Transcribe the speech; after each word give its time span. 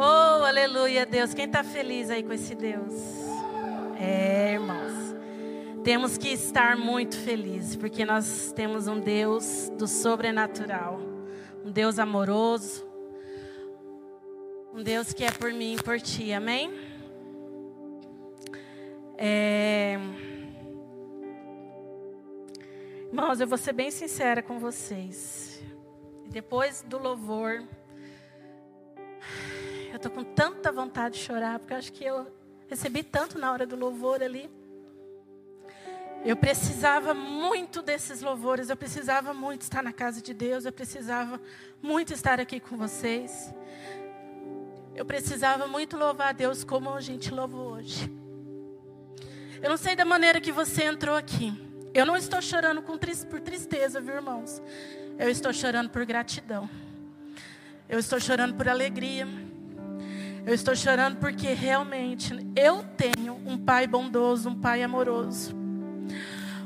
Oh, 0.00 0.44
aleluia, 0.44 1.04
Deus. 1.04 1.34
Quem 1.34 1.46
está 1.46 1.64
feliz 1.64 2.08
aí 2.08 2.22
com 2.22 2.32
esse 2.32 2.54
Deus? 2.54 2.94
É, 3.98 4.52
irmãos. 4.52 4.92
Temos 5.82 6.16
que 6.16 6.28
estar 6.28 6.76
muito 6.76 7.16
felizes, 7.16 7.74
porque 7.74 8.04
nós 8.04 8.52
temos 8.54 8.86
um 8.86 9.00
Deus 9.00 9.68
do 9.76 9.88
sobrenatural, 9.88 11.00
um 11.64 11.72
Deus 11.72 11.98
amoroso, 11.98 12.86
um 14.72 14.84
Deus 14.84 15.12
que 15.12 15.24
é 15.24 15.32
por 15.32 15.52
mim 15.52 15.74
e 15.74 15.82
por 15.82 16.00
ti, 16.00 16.32
amém? 16.32 16.70
É... 19.16 19.98
Irmãos, 23.08 23.40
eu 23.40 23.48
vou 23.48 23.58
ser 23.58 23.72
bem 23.72 23.90
sincera 23.90 24.44
com 24.44 24.60
vocês. 24.60 25.60
Depois 26.28 26.84
do 26.86 26.98
louvor, 26.98 27.64
eu 29.98 30.06
estou 30.08 30.12
com 30.12 30.22
tanta 30.22 30.70
vontade 30.70 31.16
de 31.16 31.24
chorar, 31.24 31.58
porque 31.58 31.74
eu 31.74 31.76
acho 31.76 31.92
que 31.92 32.04
eu 32.04 32.24
recebi 32.68 33.02
tanto 33.02 33.36
na 33.36 33.50
hora 33.50 33.66
do 33.66 33.74
louvor 33.74 34.22
ali. 34.22 34.48
Eu 36.24 36.36
precisava 36.36 37.12
muito 37.14 37.82
desses 37.82 38.22
louvores, 38.22 38.70
eu 38.70 38.76
precisava 38.76 39.34
muito 39.34 39.62
estar 39.62 39.82
na 39.82 39.92
casa 39.92 40.22
de 40.22 40.32
Deus, 40.32 40.64
eu 40.64 40.72
precisava 40.72 41.40
muito 41.82 42.12
estar 42.12 42.38
aqui 42.38 42.60
com 42.60 42.76
vocês. 42.76 43.52
Eu 44.94 45.04
precisava 45.04 45.66
muito 45.66 45.96
louvar 45.96 46.28
a 46.28 46.32
Deus 46.32 46.62
como 46.62 46.94
a 46.94 47.00
gente 47.00 47.34
louvou 47.34 47.72
hoje. 47.72 48.08
Eu 49.60 49.68
não 49.68 49.76
sei 49.76 49.96
da 49.96 50.04
maneira 50.04 50.40
que 50.40 50.52
você 50.52 50.84
entrou 50.84 51.16
aqui. 51.16 51.52
Eu 51.92 52.06
não 52.06 52.16
estou 52.16 52.40
chorando 52.40 52.82
por 52.82 53.40
tristeza, 53.40 54.00
viu, 54.00 54.14
irmãos? 54.14 54.62
Eu 55.18 55.28
estou 55.28 55.52
chorando 55.52 55.90
por 55.90 56.06
gratidão. 56.06 56.70
Eu 57.88 57.98
estou 57.98 58.20
chorando 58.20 58.54
por 58.54 58.68
alegria. 58.68 59.26
Eu 60.46 60.54
estou 60.54 60.74
chorando 60.74 61.16
porque 61.16 61.52
realmente 61.52 62.34
eu 62.56 62.82
tenho 62.96 63.40
um 63.44 63.58
pai 63.58 63.86
bondoso, 63.86 64.48
um 64.48 64.54
pai 64.54 64.82
amoroso. 64.82 65.54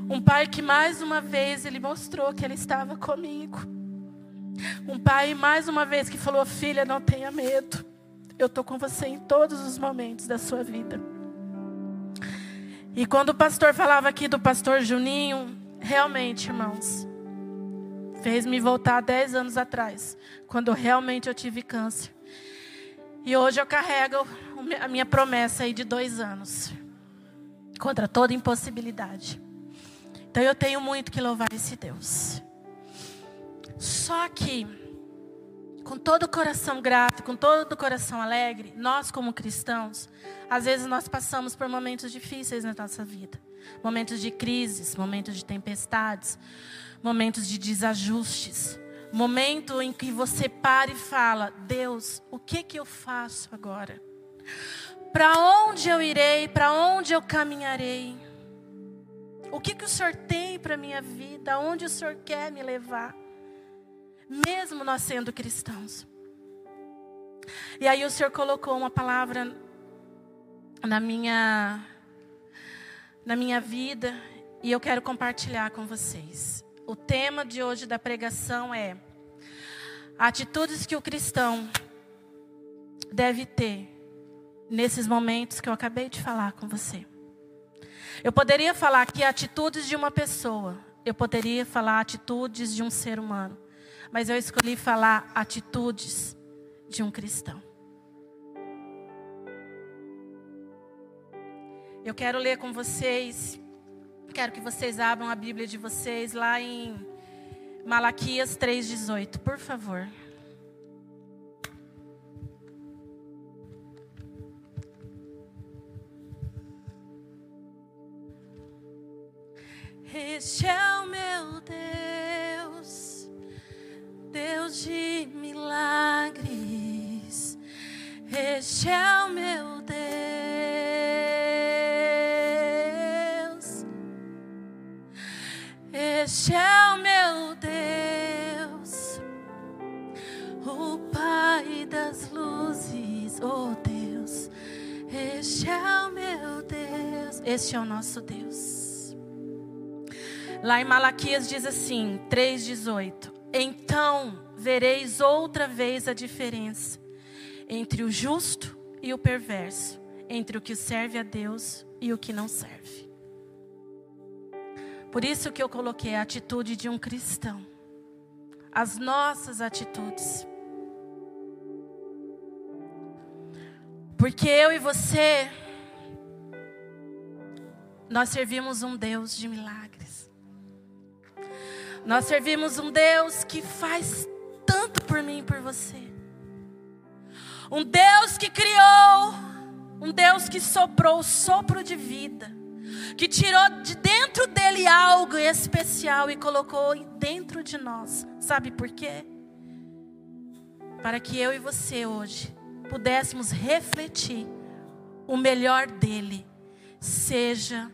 Um 0.08 0.20
pai 0.20 0.46
que 0.46 0.62
mais 0.62 1.00
uma 1.00 1.20
vez 1.20 1.64
ele 1.64 1.80
mostrou 1.80 2.32
que 2.32 2.44
ele 2.44 2.54
estava 2.54 2.96
comigo. 2.96 3.58
Um 4.86 4.98
pai 4.98 5.34
mais 5.34 5.68
uma 5.68 5.84
vez 5.84 6.08
que 6.08 6.18
falou: 6.18 6.44
"Filha, 6.44 6.84
não 6.84 7.00
tenha 7.00 7.30
medo. 7.30 7.84
Eu 8.38 8.46
estou 8.46 8.62
com 8.62 8.78
você 8.78 9.06
em 9.06 9.18
todos 9.18 9.60
os 9.60 9.78
momentos 9.78 10.26
da 10.26 10.38
sua 10.38 10.62
vida." 10.62 11.00
E 12.94 13.06
quando 13.06 13.30
o 13.30 13.34
pastor 13.34 13.72
falava 13.72 14.08
aqui 14.08 14.28
do 14.28 14.38
pastor 14.38 14.82
Juninho, 14.82 15.56
realmente, 15.80 16.48
irmãos, 16.48 17.08
fez 18.22 18.44
me 18.44 18.60
voltar 18.60 19.00
dez 19.00 19.34
anos 19.34 19.56
atrás, 19.56 20.16
quando 20.46 20.72
realmente 20.72 21.26
eu 21.26 21.34
tive 21.34 21.62
câncer. 21.62 22.12
E 23.24 23.36
hoje 23.36 23.60
eu 23.60 23.66
carrego 23.66 24.26
a 24.80 24.88
minha 24.88 25.06
promessa 25.06 25.62
aí 25.62 25.72
de 25.72 25.84
dois 25.84 26.18
anos. 26.18 26.72
Contra 27.78 28.08
toda 28.08 28.34
impossibilidade. 28.34 29.40
Então 30.30 30.42
eu 30.42 30.54
tenho 30.54 30.80
muito 30.80 31.12
que 31.12 31.20
louvar 31.20 31.48
esse 31.52 31.76
Deus. 31.76 32.42
Só 33.78 34.28
que, 34.28 34.66
com 35.84 35.96
todo 35.98 36.24
o 36.24 36.28
coração 36.28 36.80
grato, 36.80 37.22
com 37.22 37.36
todo 37.36 37.72
o 37.72 37.76
coração 37.76 38.20
alegre, 38.20 38.72
nós 38.76 39.10
como 39.10 39.32
cristãos, 39.32 40.08
às 40.48 40.64
vezes 40.64 40.86
nós 40.86 41.06
passamos 41.06 41.54
por 41.54 41.68
momentos 41.68 42.10
difíceis 42.10 42.64
na 42.64 42.74
nossa 42.76 43.04
vida. 43.04 43.38
Momentos 43.84 44.20
de 44.20 44.30
crises, 44.30 44.96
momentos 44.96 45.36
de 45.36 45.44
tempestades, 45.44 46.38
momentos 47.02 47.46
de 47.46 47.58
desajustes. 47.58 48.78
Momento 49.12 49.82
em 49.82 49.92
que 49.92 50.10
você 50.10 50.48
para 50.48 50.90
e 50.90 50.94
fala: 50.94 51.50
Deus, 51.66 52.22
o 52.30 52.38
que 52.38 52.62
que 52.62 52.78
eu 52.78 52.84
faço 52.86 53.50
agora? 53.52 54.02
Para 55.12 55.38
onde 55.66 55.88
eu 55.88 56.00
irei? 56.00 56.48
Para 56.48 56.72
onde 56.72 57.12
eu 57.12 57.20
caminharei? 57.20 58.16
O 59.50 59.60
que 59.60 59.74
que 59.74 59.84
o 59.84 59.88
Senhor 59.88 60.16
tem 60.16 60.58
para 60.58 60.78
minha 60.78 61.02
vida? 61.02 61.52
Aonde 61.52 61.84
o 61.84 61.88
Senhor 61.90 62.16
quer 62.24 62.50
me 62.50 62.62
levar? 62.62 63.14
Mesmo 64.26 64.82
nós 64.82 65.02
sendo 65.02 65.30
cristãos. 65.30 66.06
E 67.78 67.86
aí 67.86 68.02
o 68.02 68.10
Senhor 68.10 68.30
colocou 68.30 68.74
uma 68.74 68.88
palavra 68.88 69.54
na 70.82 70.98
minha 70.98 71.86
na 73.26 73.36
minha 73.36 73.60
vida 73.60 74.14
e 74.62 74.72
eu 74.72 74.80
quero 74.80 75.02
compartilhar 75.02 75.70
com 75.70 75.86
vocês. 75.86 76.64
O 76.92 76.94
tema 76.94 77.42
de 77.42 77.62
hoje 77.62 77.86
da 77.86 77.98
pregação 77.98 78.74
é 78.74 78.98
atitudes 80.18 80.84
que 80.84 80.94
o 80.94 81.00
cristão 81.00 81.66
deve 83.10 83.46
ter 83.46 83.88
nesses 84.68 85.06
momentos 85.06 85.58
que 85.58 85.70
eu 85.70 85.72
acabei 85.72 86.10
de 86.10 86.20
falar 86.20 86.52
com 86.52 86.68
você. 86.68 87.06
Eu 88.22 88.30
poderia 88.30 88.74
falar 88.74 89.00
aqui 89.00 89.24
atitudes 89.24 89.88
de 89.88 89.96
uma 89.96 90.10
pessoa, 90.10 90.78
eu 91.02 91.14
poderia 91.14 91.64
falar 91.64 91.98
atitudes 91.98 92.74
de 92.74 92.82
um 92.82 92.90
ser 92.90 93.18
humano, 93.18 93.56
mas 94.10 94.28
eu 94.28 94.36
escolhi 94.36 94.76
falar 94.76 95.32
atitudes 95.34 96.36
de 96.90 97.02
um 97.02 97.10
cristão. 97.10 97.62
Eu 102.04 102.14
quero 102.14 102.38
ler 102.38 102.58
com 102.58 102.70
vocês 102.70 103.58
Quero 104.34 104.50
que 104.50 104.60
vocês 104.60 104.98
abram 104.98 105.28
a 105.28 105.34
Bíblia 105.34 105.66
de 105.66 105.76
vocês 105.76 106.32
lá 106.32 106.58
em 106.58 106.96
Malaquias 107.84 108.56
3,18, 108.56 109.38
por 109.38 109.58
favor. 109.58 110.08
Este 120.14 120.66
é 120.66 121.00
o 121.00 121.06
meu 121.06 121.60
Deus, 121.60 123.28
Deus 124.30 124.82
de 124.82 125.28
milagres. 125.34 127.58
Este 128.30 128.88
é 128.88 129.24
o 129.24 129.28
meu 129.28 129.81
Este 136.24 136.54
é 136.54 136.94
o 136.94 136.98
meu 136.98 137.56
Deus, 137.56 139.20
o 140.64 140.98
Pai 141.12 141.84
das 141.84 142.30
luzes, 142.30 143.40
oh 143.40 143.74
Deus. 143.82 144.48
Este 145.10 145.68
é 145.68 146.06
o 146.06 146.12
meu 146.12 146.62
Deus, 146.62 147.42
este 147.44 147.74
é 147.74 147.80
o 147.80 147.84
nosso 147.84 148.20
Deus. 148.20 149.16
Lá 150.62 150.80
em 150.80 150.84
Malaquias 150.84 151.48
diz 151.48 151.66
assim, 151.66 152.20
3,18: 152.30 153.32
Então 153.52 154.48
vereis 154.56 155.18
outra 155.18 155.66
vez 155.66 156.06
a 156.06 156.12
diferença 156.12 157.00
entre 157.68 158.04
o 158.04 158.10
justo 158.12 158.78
e 159.02 159.12
o 159.12 159.18
perverso, 159.18 160.00
entre 160.28 160.56
o 160.56 160.60
que 160.60 160.76
serve 160.76 161.18
a 161.18 161.24
Deus 161.24 161.84
e 162.00 162.12
o 162.12 162.18
que 162.18 162.32
não 162.32 162.46
serve. 162.46 163.11
Por 165.12 165.26
isso 165.26 165.52
que 165.52 165.62
eu 165.62 165.68
coloquei 165.68 166.14
a 166.14 166.22
atitude 166.22 166.74
de 166.74 166.88
um 166.88 166.98
cristão. 166.98 167.66
As 168.72 168.96
nossas 168.96 169.60
atitudes. 169.60 170.46
Porque 174.16 174.48
eu 174.48 174.72
e 174.72 174.78
você, 174.78 175.50
nós 178.08 178.30
servimos 178.30 178.82
um 178.82 178.96
Deus 178.96 179.36
de 179.36 179.48
milagres. 179.48 180.30
Nós 182.06 182.24
servimos 182.24 182.78
um 182.78 182.90
Deus 182.90 183.44
que 183.44 183.60
faz 183.60 184.26
tanto 184.64 185.02
por 185.02 185.22
mim 185.22 185.40
e 185.40 185.42
por 185.42 185.60
você. 185.60 186.10
Um 187.70 187.84
Deus 187.84 188.38
que 188.38 188.48
criou, 188.48 189.34
um 190.00 190.10
Deus 190.10 190.48
que 190.48 190.58
soprou 190.58 191.18
o 191.18 191.22
sopro 191.22 191.84
de 191.84 191.96
vida 191.96 192.61
que 193.16 193.28
tirou 193.28 193.82
de 193.82 193.96
dentro 193.96 194.46
dele 194.48 194.86
algo 194.86 195.36
especial 195.36 196.30
e 196.30 196.36
colocou 196.36 196.94
dentro 197.18 197.62
de 197.62 197.78
nós. 197.78 198.26
Sabe 198.40 198.70
por 198.70 198.90
quê? 198.90 199.24
Para 201.02 201.18
que 201.18 201.38
eu 201.38 201.52
e 201.52 201.58
você 201.58 202.06
hoje 202.06 202.54
pudéssemos 202.88 203.50
refletir 203.50 204.46
o 205.26 205.36
melhor 205.36 205.86
dele, 205.86 206.46
seja 207.00 207.90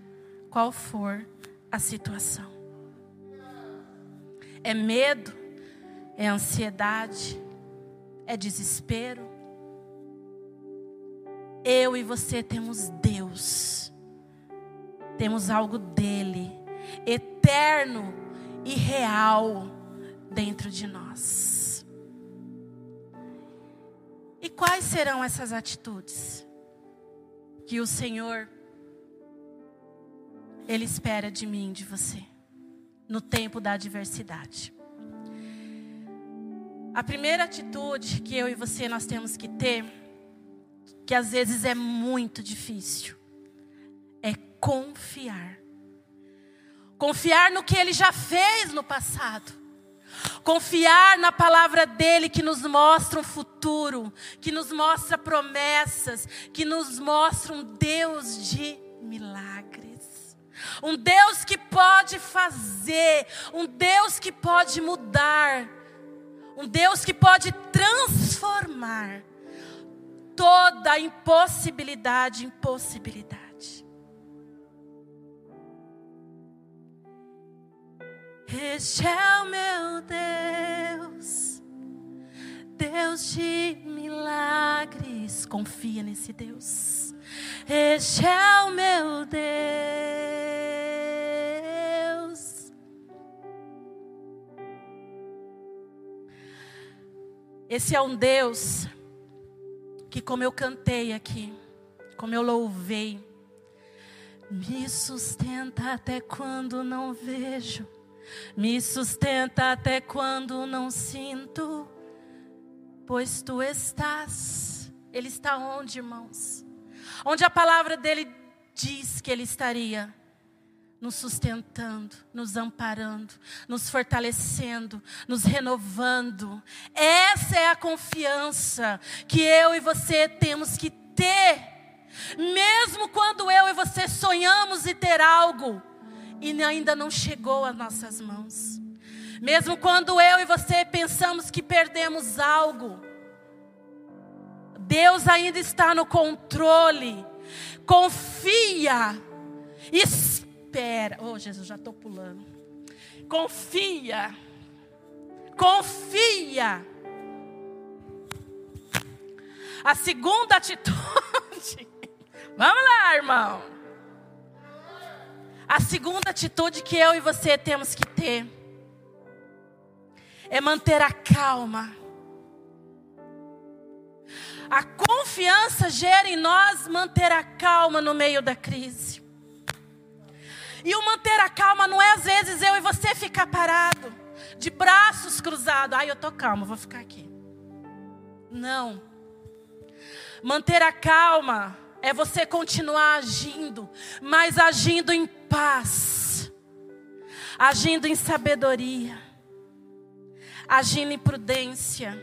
qual 0.51 0.73
for 0.73 1.27
a 1.71 1.79
situação. 1.79 2.51
É 4.65 4.75
medo, 4.75 5.33
é 6.17 6.27
ansiedade, 6.27 7.41
é 8.27 8.37
desespero. 8.37 9.27
Eu 11.65 11.97
e 11.97 12.03
você 12.03 12.43
temos 12.43 12.89
Deus 12.89 13.78
temos 15.19 15.51
algo 15.51 15.77
dele, 15.77 16.51
eterno 17.05 18.15
e 18.65 18.75
real 18.75 19.67
dentro 20.31 20.71
de 20.71 20.87
nós. 20.87 21.85
E 24.41 24.49
quais 24.49 24.85
serão 24.85 25.23
essas 25.23 25.53
atitudes 25.53 26.47
que 27.67 27.81
o 27.81 27.87
Senhor 27.87 28.49
ele 30.69 30.85
espera 30.85 31.31
de 31.31 31.45
mim, 31.45 31.73
de 31.73 31.85
você, 31.85 32.23
no 33.09 33.21
tempo 33.21 33.61
da 33.61 33.73
adversidade? 33.73 34.73
A 36.95 37.03
primeira 37.03 37.45
atitude 37.45 38.23
que 38.23 38.37
eu 38.37 38.49
e 38.49 38.55
você 38.55 38.89
nós 38.89 39.07
temos 39.07 39.37
que 39.37 39.49
ter, 39.49 39.85
que 41.05 41.15
às 41.15 41.33
vezes 41.33 41.65
é 41.65 41.75
muito 41.75 42.43
difícil, 42.43 43.18
confiar. 44.61 45.59
Confiar 46.97 47.51
no 47.51 47.63
que 47.63 47.77
ele 47.77 47.93
já 47.93 48.13
fez 48.13 48.73
no 48.73 48.83
passado. 48.83 49.53
Confiar 50.43 51.19
na 51.19 51.31
palavra 51.31 51.87
dele 51.87 52.29
que 52.29 52.43
nos 52.43 52.63
mostra 52.63 53.21
um 53.21 53.23
futuro, 53.23 54.13
que 54.41 54.51
nos 54.51 54.73
mostra 54.73 55.17
promessas, 55.17 56.27
que 56.53 56.65
nos 56.65 56.99
mostra 56.99 57.53
um 57.53 57.63
Deus 57.63 58.49
de 58.49 58.79
milagres. 59.01 60.37
Um 60.83 60.97
Deus 60.97 61.45
que 61.45 61.57
pode 61.57 62.19
fazer, 62.19 63.27
um 63.53 63.65
Deus 63.65 64.19
que 64.19 64.33
pode 64.33 64.81
mudar, 64.81 65.69
um 66.57 66.67
Deus 66.67 67.05
que 67.05 67.15
pode 67.15 67.53
transformar 67.73 69.23
toda 70.35 70.99
impossibilidade 70.99 72.45
em 72.45 72.51
possibilidade. 72.51 73.48
Este 78.61 79.07
é 79.07 79.43
o 79.43 79.45
meu 79.45 80.03
Deus, 80.03 81.63
Deus 82.77 83.33
de 83.33 83.79
milagres. 83.85 85.47
Confia 85.47 86.03
nesse 86.03 86.33
Deus. 86.33 87.15
Este 87.69 88.27
é 88.27 88.63
o 88.65 88.73
meu 88.73 89.25
Deus. 89.27 89.39
Esse 97.69 97.95
é 97.95 98.03
um 98.03 98.17
Deus 98.17 98.89
que, 100.11 100.21
como 100.21 100.43
eu 100.43 100.51
cantei 100.51 101.13
aqui, 101.13 101.57
como 102.17 102.35
eu 102.35 102.43
louvei, 102.43 103.25
me 104.51 104.89
sustenta 104.89 105.93
até 105.93 106.21
quando 106.21 106.83
não 106.83 107.15
vejo 107.15 107.87
me 108.57 108.81
sustenta 108.81 109.73
até 109.73 110.01
quando 110.01 110.67
não 110.67 110.91
sinto, 110.91 111.89
pois 113.07 113.43
tu 113.43 113.63
estás. 113.63 114.93
Ele 115.13 115.29
está 115.29 115.57
onde, 115.57 115.99
irmãos? 115.99 116.65
Onde 117.25 117.45
a 117.45 117.51
palavra 117.51 117.97
dele 117.97 118.29
diz 118.75 119.21
que 119.21 119.31
ele 119.31 119.43
estaria 119.43 120.15
nos 121.01 121.15
sustentando, 121.15 122.17
nos 122.35 122.57
amparando, 122.57 123.33
nos 123.69 123.89
fortalecendo, 123.89 125.03
nos 125.27 125.45
renovando. 125.45 126.63
Essa 126.95 127.57
é 127.57 127.71
a 127.71 127.77
confiança 127.77 129.01
que 129.27 129.41
eu 129.41 129.75
e 129.75 129.81
você 129.81 130.29
temos 130.29 130.77
que 130.77 130.91
ter. 130.91 131.79
Mesmo 132.37 133.09
quando 133.09 133.51
eu 133.51 133.69
e 133.69 133.73
você 133.73 134.09
sonhamos 134.09 134.87
em 134.87 134.95
ter 134.95 135.21
algo, 135.21 135.81
e 136.41 136.63
ainda 136.63 136.95
não 136.95 137.11
chegou 137.11 137.65
às 137.65 137.77
nossas 137.77 138.21
mãos. 138.21 138.81
Mesmo 139.41 139.77
quando 139.77 140.21
eu 140.21 140.41
e 140.41 140.45
você 140.45 140.85
pensamos 140.85 141.51
que 141.51 141.63
perdemos 141.63 142.39
algo, 142.39 143.01
Deus 144.81 145.29
ainda 145.29 145.59
está 145.59 145.95
no 145.95 146.05
controle. 146.07 147.25
Confia, 147.87 149.21
espera. 149.93 151.19
Oh, 151.21 151.39
Jesus, 151.39 151.67
já 151.67 151.77
estou 151.77 151.93
pulando. 151.93 152.45
Confia, 153.29 154.35
confia. 155.57 156.85
A 159.85 159.95
segunda 159.95 160.57
atitude. 160.57 161.89
Vamos 162.57 162.85
lá, 162.85 163.15
irmão. 163.15 163.78
A 165.69 165.81
segunda 165.81 166.31
atitude 166.31 166.83
que 166.83 166.97
eu 166.97 167.15
e 167.15 167.21
você 167.21 167.59
temos 167.59 167.95
que 167.95 168.07
ter 168.07 168.47
é 170.49 170.63
manter 170.63 171.03
a 171.03 171.13
calma. 171.13 171.95
A 174.71 174.83
confiança 174.83 175.91
gera 175.91 176.27
em 176.27 176.37
nós 176.37 176.89
manter 176.89 177.31
a 177.31 177.45
calma 177.45 178.01
no 178.01 178.15
meio 178.15 178.41
da 178.41 178.57
crise. 178.57 179.23
E 180.83 180.95
o 180.95 181.05
manter 181.05 181.39
a 181.41 181.51
calma 181.51 181.87
não 181.87 182.01
é 182.01 182.13
às 182.13 182.25
vezes 182.25 182.63
eu 182.63 182.75
e 182.77 182.81
você 182.81 183.15
ficar 183.15 183.47
parado, 183.47 184.11
de 184.57 184.71
braços 184.71 185.39
cruzados. 185.39 185.99
Ai, 185.99 186.11
eu 186.11 186.17
tô 186.17 186.33
calmo, 186.33 186.65
vou 186.65 186.79
ficar 186.79 187.01
aqui. 187.01 187.29
Não. 188.51 189.03
Manter 190.43 190.81
a 190.81 190.93
calma 190.93 191.77
é 192.09 192.13
você 192.15 192.47
continuar 192.47 193.17
agindo, 193.19 193.89
mas 194.23 194.59
agindo 194.59 195.13
em 195.13 195.27
paz, 195.27 196.51
agindo 197.59 198.07
em 198.07 198.15
sabedoria, 198.15 199.19
agindo 200.67 201.13
em 201.13 201.19
prudência. 201.19 202.19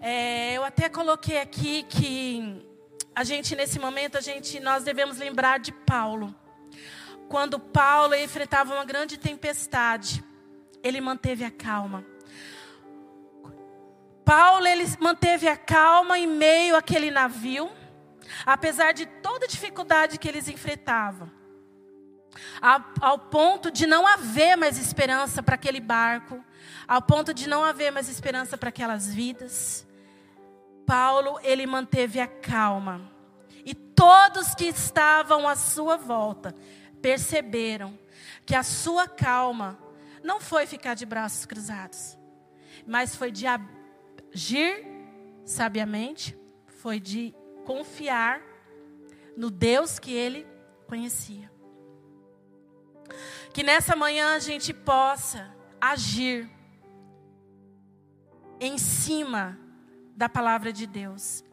É, 0.00 0.54
eu 0.54 0.64
até 0.64 0.88
coloquei 0.88 1.38
aqui 1.38 1.84
que 1.84 2.66
a 3.14 3.22
gente 3.22 3.54
nesse 3.54 3.78
momento 3.78 4.18
a 4.18 4.20
gente 4.20 4.58
nós 4.58 4.82
devemos 4.82 5.18
lembrar 5.18 5.60
de 5.60 5.70
Paulo. 5.70 6.34
Quando 7.28 7.60
Paulo 7.60 8.14
enfrentava 8.16 8.74
uma 8.74 8.84
grande 8.84 9.16
tempestade, 9.18 10.22
ele 10.82 11.00
manteve 11.00 11.44
a 11.44 11.50
calma. 11.50 12.04
Paulo 14.24 14.66
ele 14.66 14.84
manteve 14.98 15.46
a 15.46 15.56
calma 15.56 16.18
em 16.18 16.26
meio 16.26 16.76
àquele 16.76 17.10
navio, 17.10 17.70
apesar 18.46 18.92
de 18.92 19.06
toda 19.06 19.44
a 19.44 19.48
dificuldade 19.48 20.18
que 20.18 20.26
eles 20.26 20.48
enfrentavam. 20.48 21.30
Ao, 22.60 22.82
ao 23.00 23.18
ponto 23.18 23.70
de 23.70 23.86
não 23.86 24.06
haver 24.06 24.56
mais 24.56 24.78
esperança 24.78 25.42
para 25.42 25.54
aquele 25.54 25.80
barco, 25.80 26.42
ao 26.88 27.02
ponto 27.02 27.32
de 27.34 27.48
não 27.48 27.64
haver 27.64 27.92
mais 27.92 28.08
esperança 28.08 28.56
para 28.56 28.70
aquelas 28.70 29.12
vidas. 29.12 29.86
Paulo, 30.86 31.38
ele 31.42 31.66
manteve 31.66 32.18
a 32.18 32.26
calma. 32.26 33.10
E 33.64 33.74
todos 33.74 34.54
que 34.54 34.64
estavam 34.64 35.48
à 35.48 35.54
sua 35.54 35.96
volta 35.96 36.54
perceberam 37.00 37.98
que 38.44 38.54
a 38.54 38.62
sua 38.62 39.06
calma 39.06 39.78
não 40.22 40.40
foi 40.40 40.66
ficar 40.66 40.94
de 40.94 41.06
braços 41.06 41.46
cruzados, 41.46 42.16
mas 42.86 43.14
foi 43.14 43.30
de 43.30 43.46
agir 44.34 44.84
sabiamente 45.44 46.36
foi 46.66 46.98
de 46.98 47.32
confiar 47.64 48.42
no 49.36 49.48
Deus 49.48 49.98
que 49.98 50.12
ele 50.12 50.46
conhecia. 50.88 51.50
Que 53.52 53.62
nessa 53.62 53.94
manhã 53.94 54.34
a 54.34 54.38
gente 54.40 54.74
possa 54.74 55.54
agir 55.80 56.50
em 58.58 58.76
cima 58.76 59.58
da 60.16 60.28
palavra 60.28 60.72
de 60.72 60.86
Deus. 60.86 61.44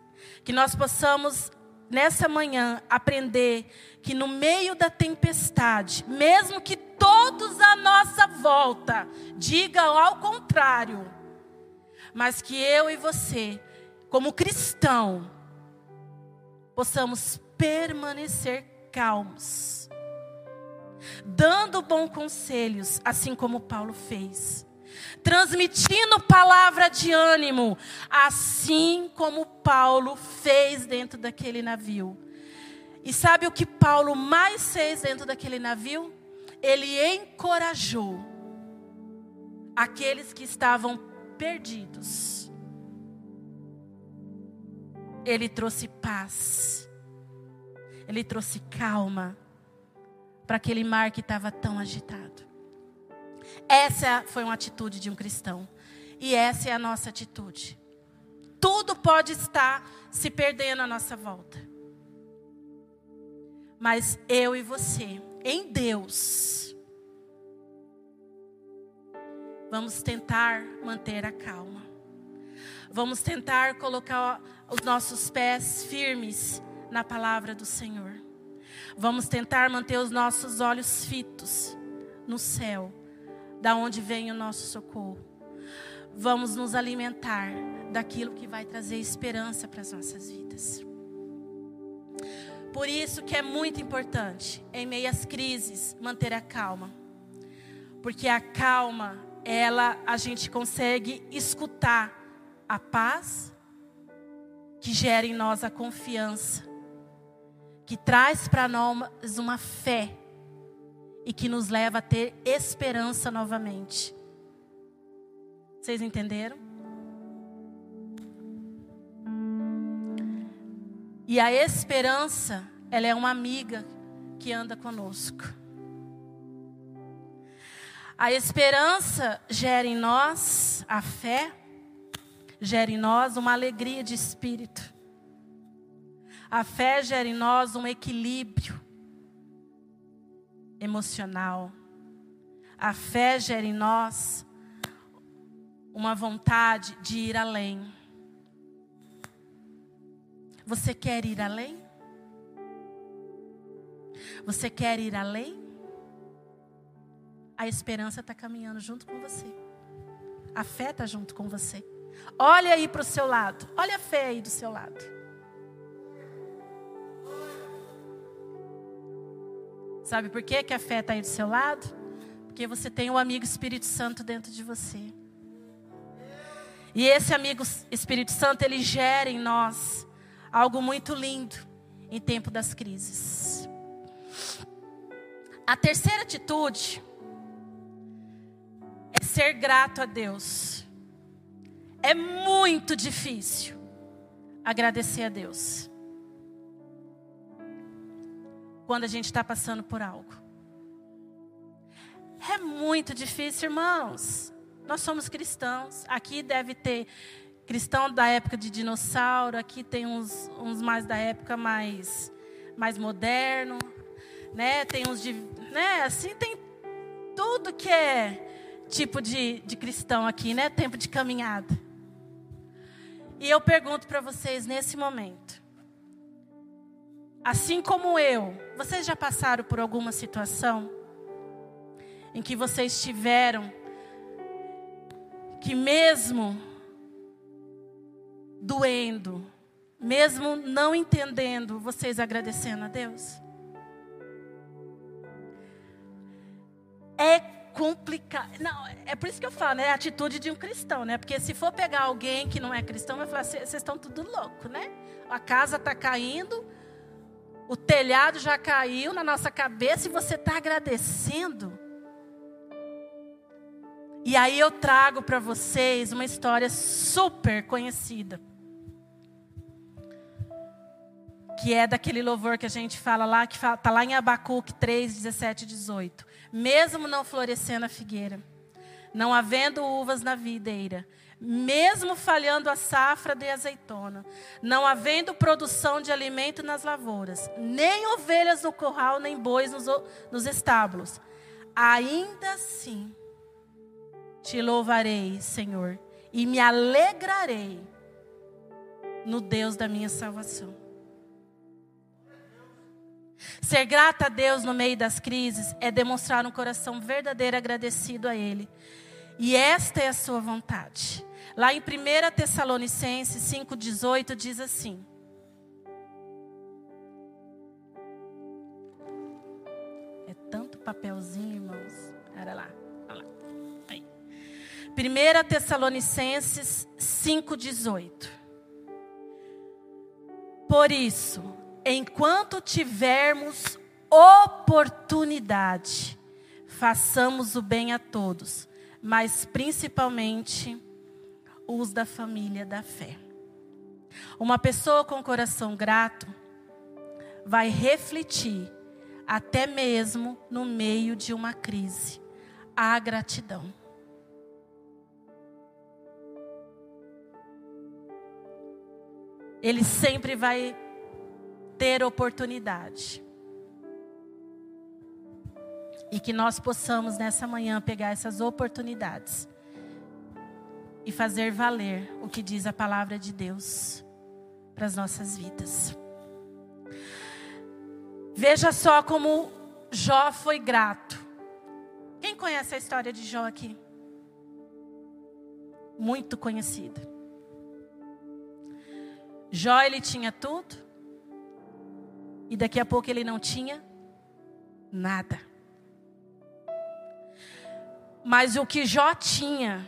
Que 0.43 0.51
nós 0.51 0.75
possamos 0.75 1.51
nessa 1.89 2.27
manhã 2.27 2.81
aprender 2.89 3.99
que 4.01 4.15
no 4.15 4.27
meio 4.27 4.73
da 4.73 4.89
tempestade, 4.89 6.03
mesmo 6.07 6.59
que 6.61 6.75
todos 6.75 7.59
à 7.59 7.75
nossa 7.75 8.27
volta 8.27 9.07
digam 9.37 9.97
ao 9.97 10.17
contrário, 10.17 11.20
mas 12.13 12.41
que 12.41 12.55
eu 12.61 12.89
e 12.89 12.97
você, 12.97 13.59
como 14.09 14.33
cristão, 14.33 15.29
possamos 16.75 17.39
permanecer 17.57 18.63
calmos, 18.91 19.89
dando 21.23 21.81
bons 21.81 22.09
conselhos, 22.09 22.99
assim 23.05 23.35
como 23.35 23.59
Paulo 23.59 23.93
fez, 23.93 24.65
transmitindo 25.23 26.19
palavra 26.19 26.89
de 26.89 27.11
ânimo, 27.11 27.77
assim 28.09 29.09
como 29.15 29.45
Paulo 29.45 30.15
fez 30.15 30.85
dentro 30.85 31.19
daquele 31.19 31.61
navio. 31.61 32.17
E 33.03 33.11
sabe 33.11 33.47
o 33.47 33.51
que 33.51 33.65
Paulo 33.65 34.15
mais 34.15 34.73
fez 34.73 35.01
dentro 35.01 35.25
daquele 35.25 35.57
navio? 35.57 36.13
Ele 36.61 37.15
encorajou 37.15 38.19
aqueles 39.75 40.33
que 40.33 40.43
estavam 40.43 41.10
perdidos. 41.41 42.51
Ele 45.25 45.49
trouxe 45.49 45.87
paz. 45.87 46.87
Ele 48.07 48.23
trouxe 48.23 48.59
calma 48.59 49.35
para 50.45 50.57
aquele 50.57 50.83
mar 50.83 51.09
que 51.09 51.21
estava 51.21 51.51
tão 51.51 51.79
agitado. 51.79 52.43
Essa 53.67 54.23
foi 54.27 54.43
uma 54.43 54.53
atitude 54.53 54.99
de 54.99 55.09
um 55.09 55.15
cristão. 55.15 55.67
E 56.19 56.35
essa 56.35 56.69
é 56.69 56.73
a 56.73 56.77
nossa 56.77 57.09
atitude. 57.09 57.75
Tudo 58.59 58.95
pode 58.95 59.31
estar 59.31 59.89
se 60.11 60.29
perdendo 60.29 60.83
à 60.83 60.87
nossa 60.87 61.15
volta. 61.15 61.57
Mas 63.79 64.19
eu 64.29 64.55
e 64.55 64.61
você, 64.61 65.19
em 65.43 65.71
Deus, 65.71 66.70
vamos 69.71 70.03
tentar 70.03 70.63
manter 70.83 71.25
a 71.25 71.31
calma. 71.31 71.81
Vamos 72.91 73.21
tentar 73.21 73.75
colocar 73.75 74.41
os 74.69 74.81
nossos 74.81 75.29
pés 75.29 75.85
firmes 75.85 76.61
na 76.91 77.05
palavra 77.05 77.55
do 77.55 77.65
Senhor. 77.65 78.21
Vamos 78.97 79.29
tentar 79.29 79.69
manter 79.69 79.97
os 79.97 80.11
nossos 80.11 80.59
olhos 80.59 81.05
fitos 81.05 81.77
no 82.27 82.37
céu, 82.37 82.91
da 83.61 83.73
onde 83.73 84.01
vem 84.01 84.29
o 84.29 84.33
nosso 84.33 84.67
socorro. 84.67 85.25
Vamos 86.13 86.53
nos 86.57 86.75
alimentar 86.75 87.53
daquilo 87.93 88.33
que 88.33 88.45
vai 88.45 88.65
trazer 88.65 88.97
esperança 88.97 89.69
para 89.69 89.79
as 89.79 89.93
nossas 89.93 90.29
vidas. 90.29 90.85
Por 92.73 92.89
isso 92.89 93.23
que 93.23 93.37
é 93.37 93.41
muito 93.41 93.79
importante, 93.81 94.61
em 94.73 94.85
meio 94.85 95.09
às 95.09 95.23
crises, 95.23 95.95
manter 96.01 96.33
a 96.33 96.41
calma. 96.41 96.93
Porque 98.01 98.27
a 98.27 98.41
calma, 98.41 99.30
ela 99.43 99.97
a 100.05 100.17
gente 100.17 100.49
consegue 100.49 101.25
escutar 101.31 102.13
a 102.67 102.79
paz 102.79 103.53
que 104.79 104.93
gera 104.93 105.25
em 105.25 105.33
nós 105.33 105.63
a 105.63 105.69
confiança, 105.69 106.63
que 107.85 107.95
traz 107.95 108.47
para 108.47 108.67
nós 108.67 109.37
uma 109.37 109.57
fé 109.57 110.17
e 111.25 111.31
que 111.31 111.47
nos 111.47 111.69
leva 111.69 111.99
a 111.99 112.01
ter 112.01 112.33
esperança 112.43 113.29
novamente. 113.29 114.13
Vocês 115.79 116.01
entenderam? 116.01 116.57
E 121.27 121.39
a 121.39 121.51
esperança, 121.51 122.67
ela 122.89 123.07
é 123.07 123.15
uma 123.15 123.29
amiga 123.29 123.85
que 124.39 124.51
anda 124.51 124.75
conosco. 124.75 125.60
A 128.21 128.31
esperança 128.31 129.41
gera 129.49 129.87
em 129.87 129.95
nós 129.95 130.85
a 130.87 131.01
fé, 131.01 131.51
gera 132.61 132.91
em 132.91 132.97
nós 132.97 133.35
uma 133.35 133.51
alegria 133.51 134.03
de 134.03 134.13
espírito. 134.13 134.93
A 136.47 136.63
fé 136.63 137.01
gera 137.01 137.27
em 137.27 137.33
nós 137.33 137.75
um 137.75 137.87
equilíbrio 137.87 138.79
emocional. 140.79 141.71
A 142.77 142.93
fé 142.93 143.39
gera 143.39 143.65
em 143.65 143.73
nós 143.73 144.45
uma 145.91 146.13
vontade 146.13 146.95
de 147.01 147.17
ir 147.17 147.35
além. 147.35 147.91
Você 150.63 150.93
quer 150.93 151.25
ir 151.25 151.41
além? 151.41 151.83
Você 154.45 154.69
quer 154.69 154.99
ir 154.99 155.15
além? 155.15 155.60
A 157.61 157.67
esperança 157.67 158.21
está 158.21 158.33
caminhando 158.33 158.79
junto 158.79 159.05
com 159.05 159.19
você. 159.19 159.45
A 160.55 160.63
fé 160.63 160.89
está 160.89 161.05
junto 161.05 161.35
com 161.35 161.47
você. 161.47 161.85
Olha 162.39 162.73
aí 162.73 162.87
para 162.87 163.01
o 163.01 163.03
seu 163.03 163.27
lado. 163.27 163.69
Olha 163.77 163.97
a 163.97 163.99
fé 163.99 164.29
aí 164.29 164.41
do 164.41 164.49
seu 164.49 164.71
lado. 164.71 164.99
Sabe 170.03 170.27
por 170.27 170.41
que, 170.41 170.63
que 170.63 170.73
a 170.73 170.79
fé 170.79 171.01
está 171.01 171.13
aí 171.13 171.21
do 171.21 171.27
seu 171.27 171.47
lado? 171.47 171.87
Porque 172.47 172.65
você 172.65 172.89
tem 172.89 173.11
o 173.11 173.17
amigo 173.19 173.45
Espírito 173.45 173.85
Santo 173.85 174.23
dentro 174.23 174.51
de 174.51 174.63
você. 174.63 175.13
E 176.95 177.07
esse 177.07 177.31
amigo 177.31 177.61
Espírito 177.91 178.31
Santo, 178.31 178.63
ele 178.63 178.81
gera 178.81 179.29
em 179.29 179.37
nós 179.37 180.07
algo 180.51 180.81
muito 180.81 181.13
lindo 181.13 181.57
em 182.09 182.19
tempo 182.19 182.49
das 182.49 182.73
crises. 182.73 183.69
A 185.67 185.77
terceira 185.77 186.23
atitude 186.23 187.03
é 189.13 189.23
ser 189.23 189.53
grato 189.53 190.01
a 190.01 190.05
Deus. 190.05 190.85
É 192.01 192.13
muito 192.13 192.95
difícil 192.95 193.77
agradecer 194.63 195.23
a 195.23 195.29
Deus 195.29 195.89
quando 198.85 199.03
a 199.03 199.07
gente 199.07 199.25
está 199.25 199.43
passando 199.43 199.83
por 199.83 200.01
algo. 200.01 200.33
É 202.49 202.57
muito 202.57 203.13
difícil, 203.13 203.69
irmãos. 203.69 204.51
Nós 204.87 205.01
somos 205.01 205.29
cristãos. 205.29 206.03
Aqui 206.07 206.41
deve 206.41 206.73
ter 206.73 207.07
cristão 207.65 208.11
da 208.11 208.27
época 208.27 208.57
de 208.57 208.69
dinossauro, 208.69 209.57
aqui 209.57 209.81
tem 209.81 210.05
uns, 210.05 210.49
uns 210.59 210.81
mais 210.81 211.05
da 211.05 211.15
época 211.15 211.55
mais, 211.55 212.29
mais 212.75 212.97
moderno, 212.97 213.79
né? 214.53 214.83
Tem 214.83 215.07
uns 215.07 215.21
de, 215.21 215.31
né? 215.71 216.03
Assim 216.03 216.35
tem 216.35 216.57
tudo 217.33 217.71
que 217.71 217.87
é 217.87 218.50
tipo 218.91 219.21
de, 219.21 219.61
de 219.61 219.75
cristão 219.75 220.27
aqui, 220.27 220.53
né? 220.53 220.69
Tempo 220.69 220.97
de 220.97 221.07
caminhada. 221.07 221.79
E 223.39 223.49
eu 223.49 223.59
pergunto 223.59 224.05
para 224.05 224.21
vocês 224.21 224.67
nesse 224.67 224.95
momento, 224.95 225.59
assim 227.43 227.81
como 227.81 228.19
eu, 228.19 228.55
vocês 228.77 229.05
já 229.05 229.15
passaram 229.15 229.63
por 229.63 229.79
alguma 229.79 230.11
situação 230.11 230.91
em 232.35 232.41
que 232.41 232.55
vocês 232.55 233.01
tiveram 233.01 233.73
que 235.59 235.73
mesmo 235.73 236.55
doendo, 238.61 239.45
mesmo 239.99 240.55
não 240.55 240.93
entendendo, 240.93 241.79
vocês 241.79 242.19
agradecendo 242.19 242.85
a 242.85 242.87
Deus? 242.87 243.41
É 247.17 247.60
complicado. 247.73 248.59
Não, 248.59 248.87
é 249.05 249.15
por 249.15 249.29
isso 249.29 249.39
que 249.39 249.45
eu 249.45 249.51
falo, 249.51 249.75
né? 249.75 249.87
É 249.87 249.91
a 249.91 249.95
atitude 249.95 250.39
de 250.39 250.51
um 250.51 250.55
cristão, 250.55 251.05
né? 251.05 251.17
Porque 251.17 251.39
se 251.39 251.53
for 251.53 251.71
pegar 251.71 252.01
alguém 252.01 252.47
que 252.47 252.59
não 252.59 252.73
é 252.73 252.81
cristão, 252.81 253.17
vai 253.17 253.27
falar: 253.27 253.43
vocês 253.43 253.73
estão 253.73 253.97
tudo 253.97 254.23
louco, 254.23 254.67
né? 254.67 254.91
A 255.29 255.39
casa 255.39 255.77
está 255.77 255.95
caindo, 255.95 256.65
o 257.67 257.75
telhado 257.75 258.39
já 258.39 258.57
caiu 258.57 259.13
na 259.13 259.23
nossa 259.23 259.49
cabeça 259.49 260.07
e 260.07 260.11
você 260.11 260.35
está 260.35 260.57
agradecendo. 260.57 261.79
E 264.23 264.35
aí 264.35 264.59
eu 264.59 264.69
trago 264.69 265.21
para 265.21 265.39
vocês 265.39 266.11
uma 266.11 266.23
história 266.23 266.69
super 266.69 267.65
conhecida. 267.65 268.39
que 271.61 271.73
é 271.75 271.85
daquele 271.85 272.23
louvor 272.23 272.57
que 272.57 272.65
a 272.65 272.69
gente 272.69 272.97
fala 272.97 273.23
lá, 273.23 273.45
que 273.45 273.55
está 273.55 273.91
lá 273.91 274.03
em 274.03 274.15
Abacuque 274.15 274.73
3, 274.73 275.13
17 275.13 275.63
e 275.63 275.67
18. 275.67 276.25
Mesmo 276.51 277.07
não 277.07 277.23
florescendo 277.23 277.85
a 277.85 277.89
figueira, 277.89 278.41
não 279.13 279.33
havendo 279.33 279.83
uvas 279.83 280.21
na 280.21 280.35
videira, 280.35 281.07
mesmo 281.39 282.15
falhando 282.15 282.69
a 282.69 282.75
safra 282.75 283.33
de 283.33 283.49
azeitona, 283.49 284.23
não 284.61 284.85
havendo 284.85 285.33
produção 285.33 286.01
de 286.01 286.11
alimento 286.11 286.61
nas 286.61 286.83
lavouras, 286.83 287.49
nem 287.57 288.05
ovelhas 288.13 288.61
no 288.61 288.71
curral, 288.71 289.19
nem 289.19 289.37
bois 289.37 289.71
nos, 289.71 289.85
nos 290.31 290.45
estábulos, 290.45 291.19
ainda 291.75 292.53
assim 292.53 293.15
te 294.43 294.61
louvarei, 294.61 295.39
Senhor, 295.41 295.99
e 296.31 296.45
me 296.45 296.59
alegrarei 296.59 297.81
no 299.25 299.41
Deus 299.41 299.75
da 299.75 299.87
minha 299.87 300.09
salvação. 300.09 300.80
Ser 303.61 303.85
grata 303.85 304.25
a 304.25 304.29
Deus 304.29 304.63
no 304.63 304.73
meio 304.73 304.95
das 304.97 305.19
crises 305.19 305.75
é 305.79 305.91
demonstrar 305.91 306.45
um 306.45 306.51
coração 306.51 306.99
verdadeiro 306.99 307.57
agradecido 307.57 308.27
a 308.27 308.35
Ele. 308.35 308.67
E 309.39 309.55
esta 309.55 310.01
é 310.01 310.07
a 310.07 310.13
sua 310.13 310.39
vontade. 310.39 311.25
Lá 311.55 311.73
em 311.73 311.79
1 311.79 311.83
Tessalonicenses 312.35 313.41
5,18 313.53 314.35
diz 314.35 314.59
assim: 314.59 315.05
É 320.27 320.33
tanto 320.49 320.77
papelzinho, 320.77 321.55
irmãos. 321.55 322.13
Olha 322.39 322.53
lá, 322.53 322.69
olha 323.09 323.23
lá. 323.23 323.25
Aí. 323.89 324.05
1 324.89 325.47
Tessalonicenses 325.47 326.87
5,18. 326.97 328.29
Por 330.69 330.91
isso, 330.91 331.60
enquanto 331.85 332.61
tivermos 332.61 333.79
oportunidade, 334.09 336.17
façamos 336.67 337.55
o 337.55 337.61
bem 337.61 337.93
a 337.93 337.99
todos, 337.99 338.67
mas 339.01 339.45
principalmente 339.45 340.81
os 341.67 341.93
da 341.93 342.05
família 342.05 342.65
da 342.65 342.83
fé. 342.83 343.17
Uma 344.39 344.59
pessoa 344.59 345.05
com 345.05 345.23
coração 345.23 345.75
grato 345.75 346.27
vai 347.45 347.69
refletir 347.69 348.71
até 349.25 349.65
mesmo 349.65 350.37
no 350.49 350.65
meio 350.65 351.15
de 351.15 351.33
uma 351.33 351.53
crise, 351.53 352.19
a 352.75 352.99
gratidão. 352.99 353.73
Ele 359.61 359.83
sempre 359.83 360.35
vai 360.35 360.75
ter 361.81 362.03
oportunidade. 362.03 363.25
E 366.11 366.19
que 366.19 366.31
nós 366.31 366.59
possamos 366.59 367.17
nessa 367.17 367.47
manhã 367.47 367.81
pegar 367.81 368.11
essas 368.11 368.39
oportunidades 368.39 369.49
e 371.03 371.11
fazer 371.11 371.51
valer 371.51 372.15
o 372.21 372.29
que 372.29 372.43
diz 372.43 372.67
a 372.67 372.73
palavra 372.73 373.17
de 373.17 373.33
Deus 373.33 374.05
para 374.75 374.85
as 374.85 374.95
nossas 374.95 375.35
vidas. 375.35 375.97
Veja 378.35 378.71
só 378.71 379.01
como 379.01 379.51
Jó 379.89 380.31
foi 380.31 380.59
grato. 380.59 381.19
Quem 382.19 382.35
conhece 382.35 382.75
a 382.75 382.77
história 382.77 383.11
de 383.11 383.25
Jó 383.25 383.47
aqui? 383.47 383.75
Muito 385.97 386.37
conhecida. 386.37 387.01
Jó 389.49 389.81
ele 389.81 389.99
tinha 389.99 390.31
tudo 390.31 390.90
e 392.51 392.57
daqui 392.57 392.81
a 392.81 392.85
pouco 392.85 393.09
ele 393.09 393.23
não 393.23 393.39
tinha 393.39 393.81
nada. 394.91 395.39
Mas 398.25 398.57
o 398.57 398.65
que 398.65 398.85
Jó 398.85 399.15
tinha 399.15 399.87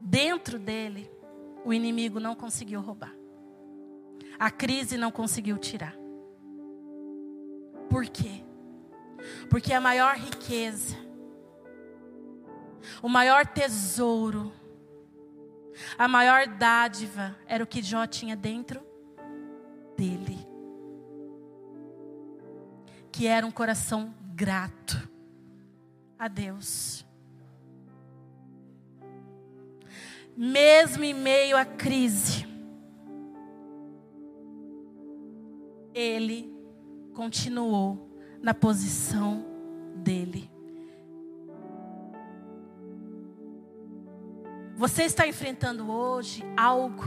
dentro 0.00 0.58
dele, 0.58 1.10
o 1.62 1.74
inimigo 1.74 2.18
não 2.18 2.34
conseguiu 2.34 2.80
roubar. 2.80 3.14
A 4.38 4.50
crise 4.50 4.96
não 4.96 5.12
conseguiu 5.12 5.58
tirar. 5.58 5.94
Por 7.90 8.06
quê? 8.06 8.42
Porque 9.50 9.74
a 9.74 9.80
maior 9.80 10.16
riqueza, 10.16 10.96
o 13.02 13.10
maior 13.10 13.46
tesouro, 13.46 14.50
a 15.98 16.08
maior 16.08 16.46
dádiva 16.46 17.36
era 17.46 17.62
o 17.62 17.66
que 17.66 17.82
Jó 17.82 18.06
tinha 18.06 18.34
dentro 18.34 18.80
dele. 19.98 20.50
Que 23.12 23.26
era 23.26 23.46
um 23.46 23.50
coração 23.52 24.14
grato 24.34 25.08
a 26.18 26.26
Deus. 26.26 27.04
mesmo 30.36 31.04
em 31.04 31.14
meio 31.14 31.56
à 31.56 31.64
crise, 31.64 32.46
ele 35.94 36.50
continuou 37.14 38.10
na 38.40 38.54
posição 38.54 39.44
dele. 39.96 40.50
Você 44.74 45.04
está 45.04 45.26
enfrentando 45.26 45.90
hoje 45.90 46.42
algo, 46.56 47.04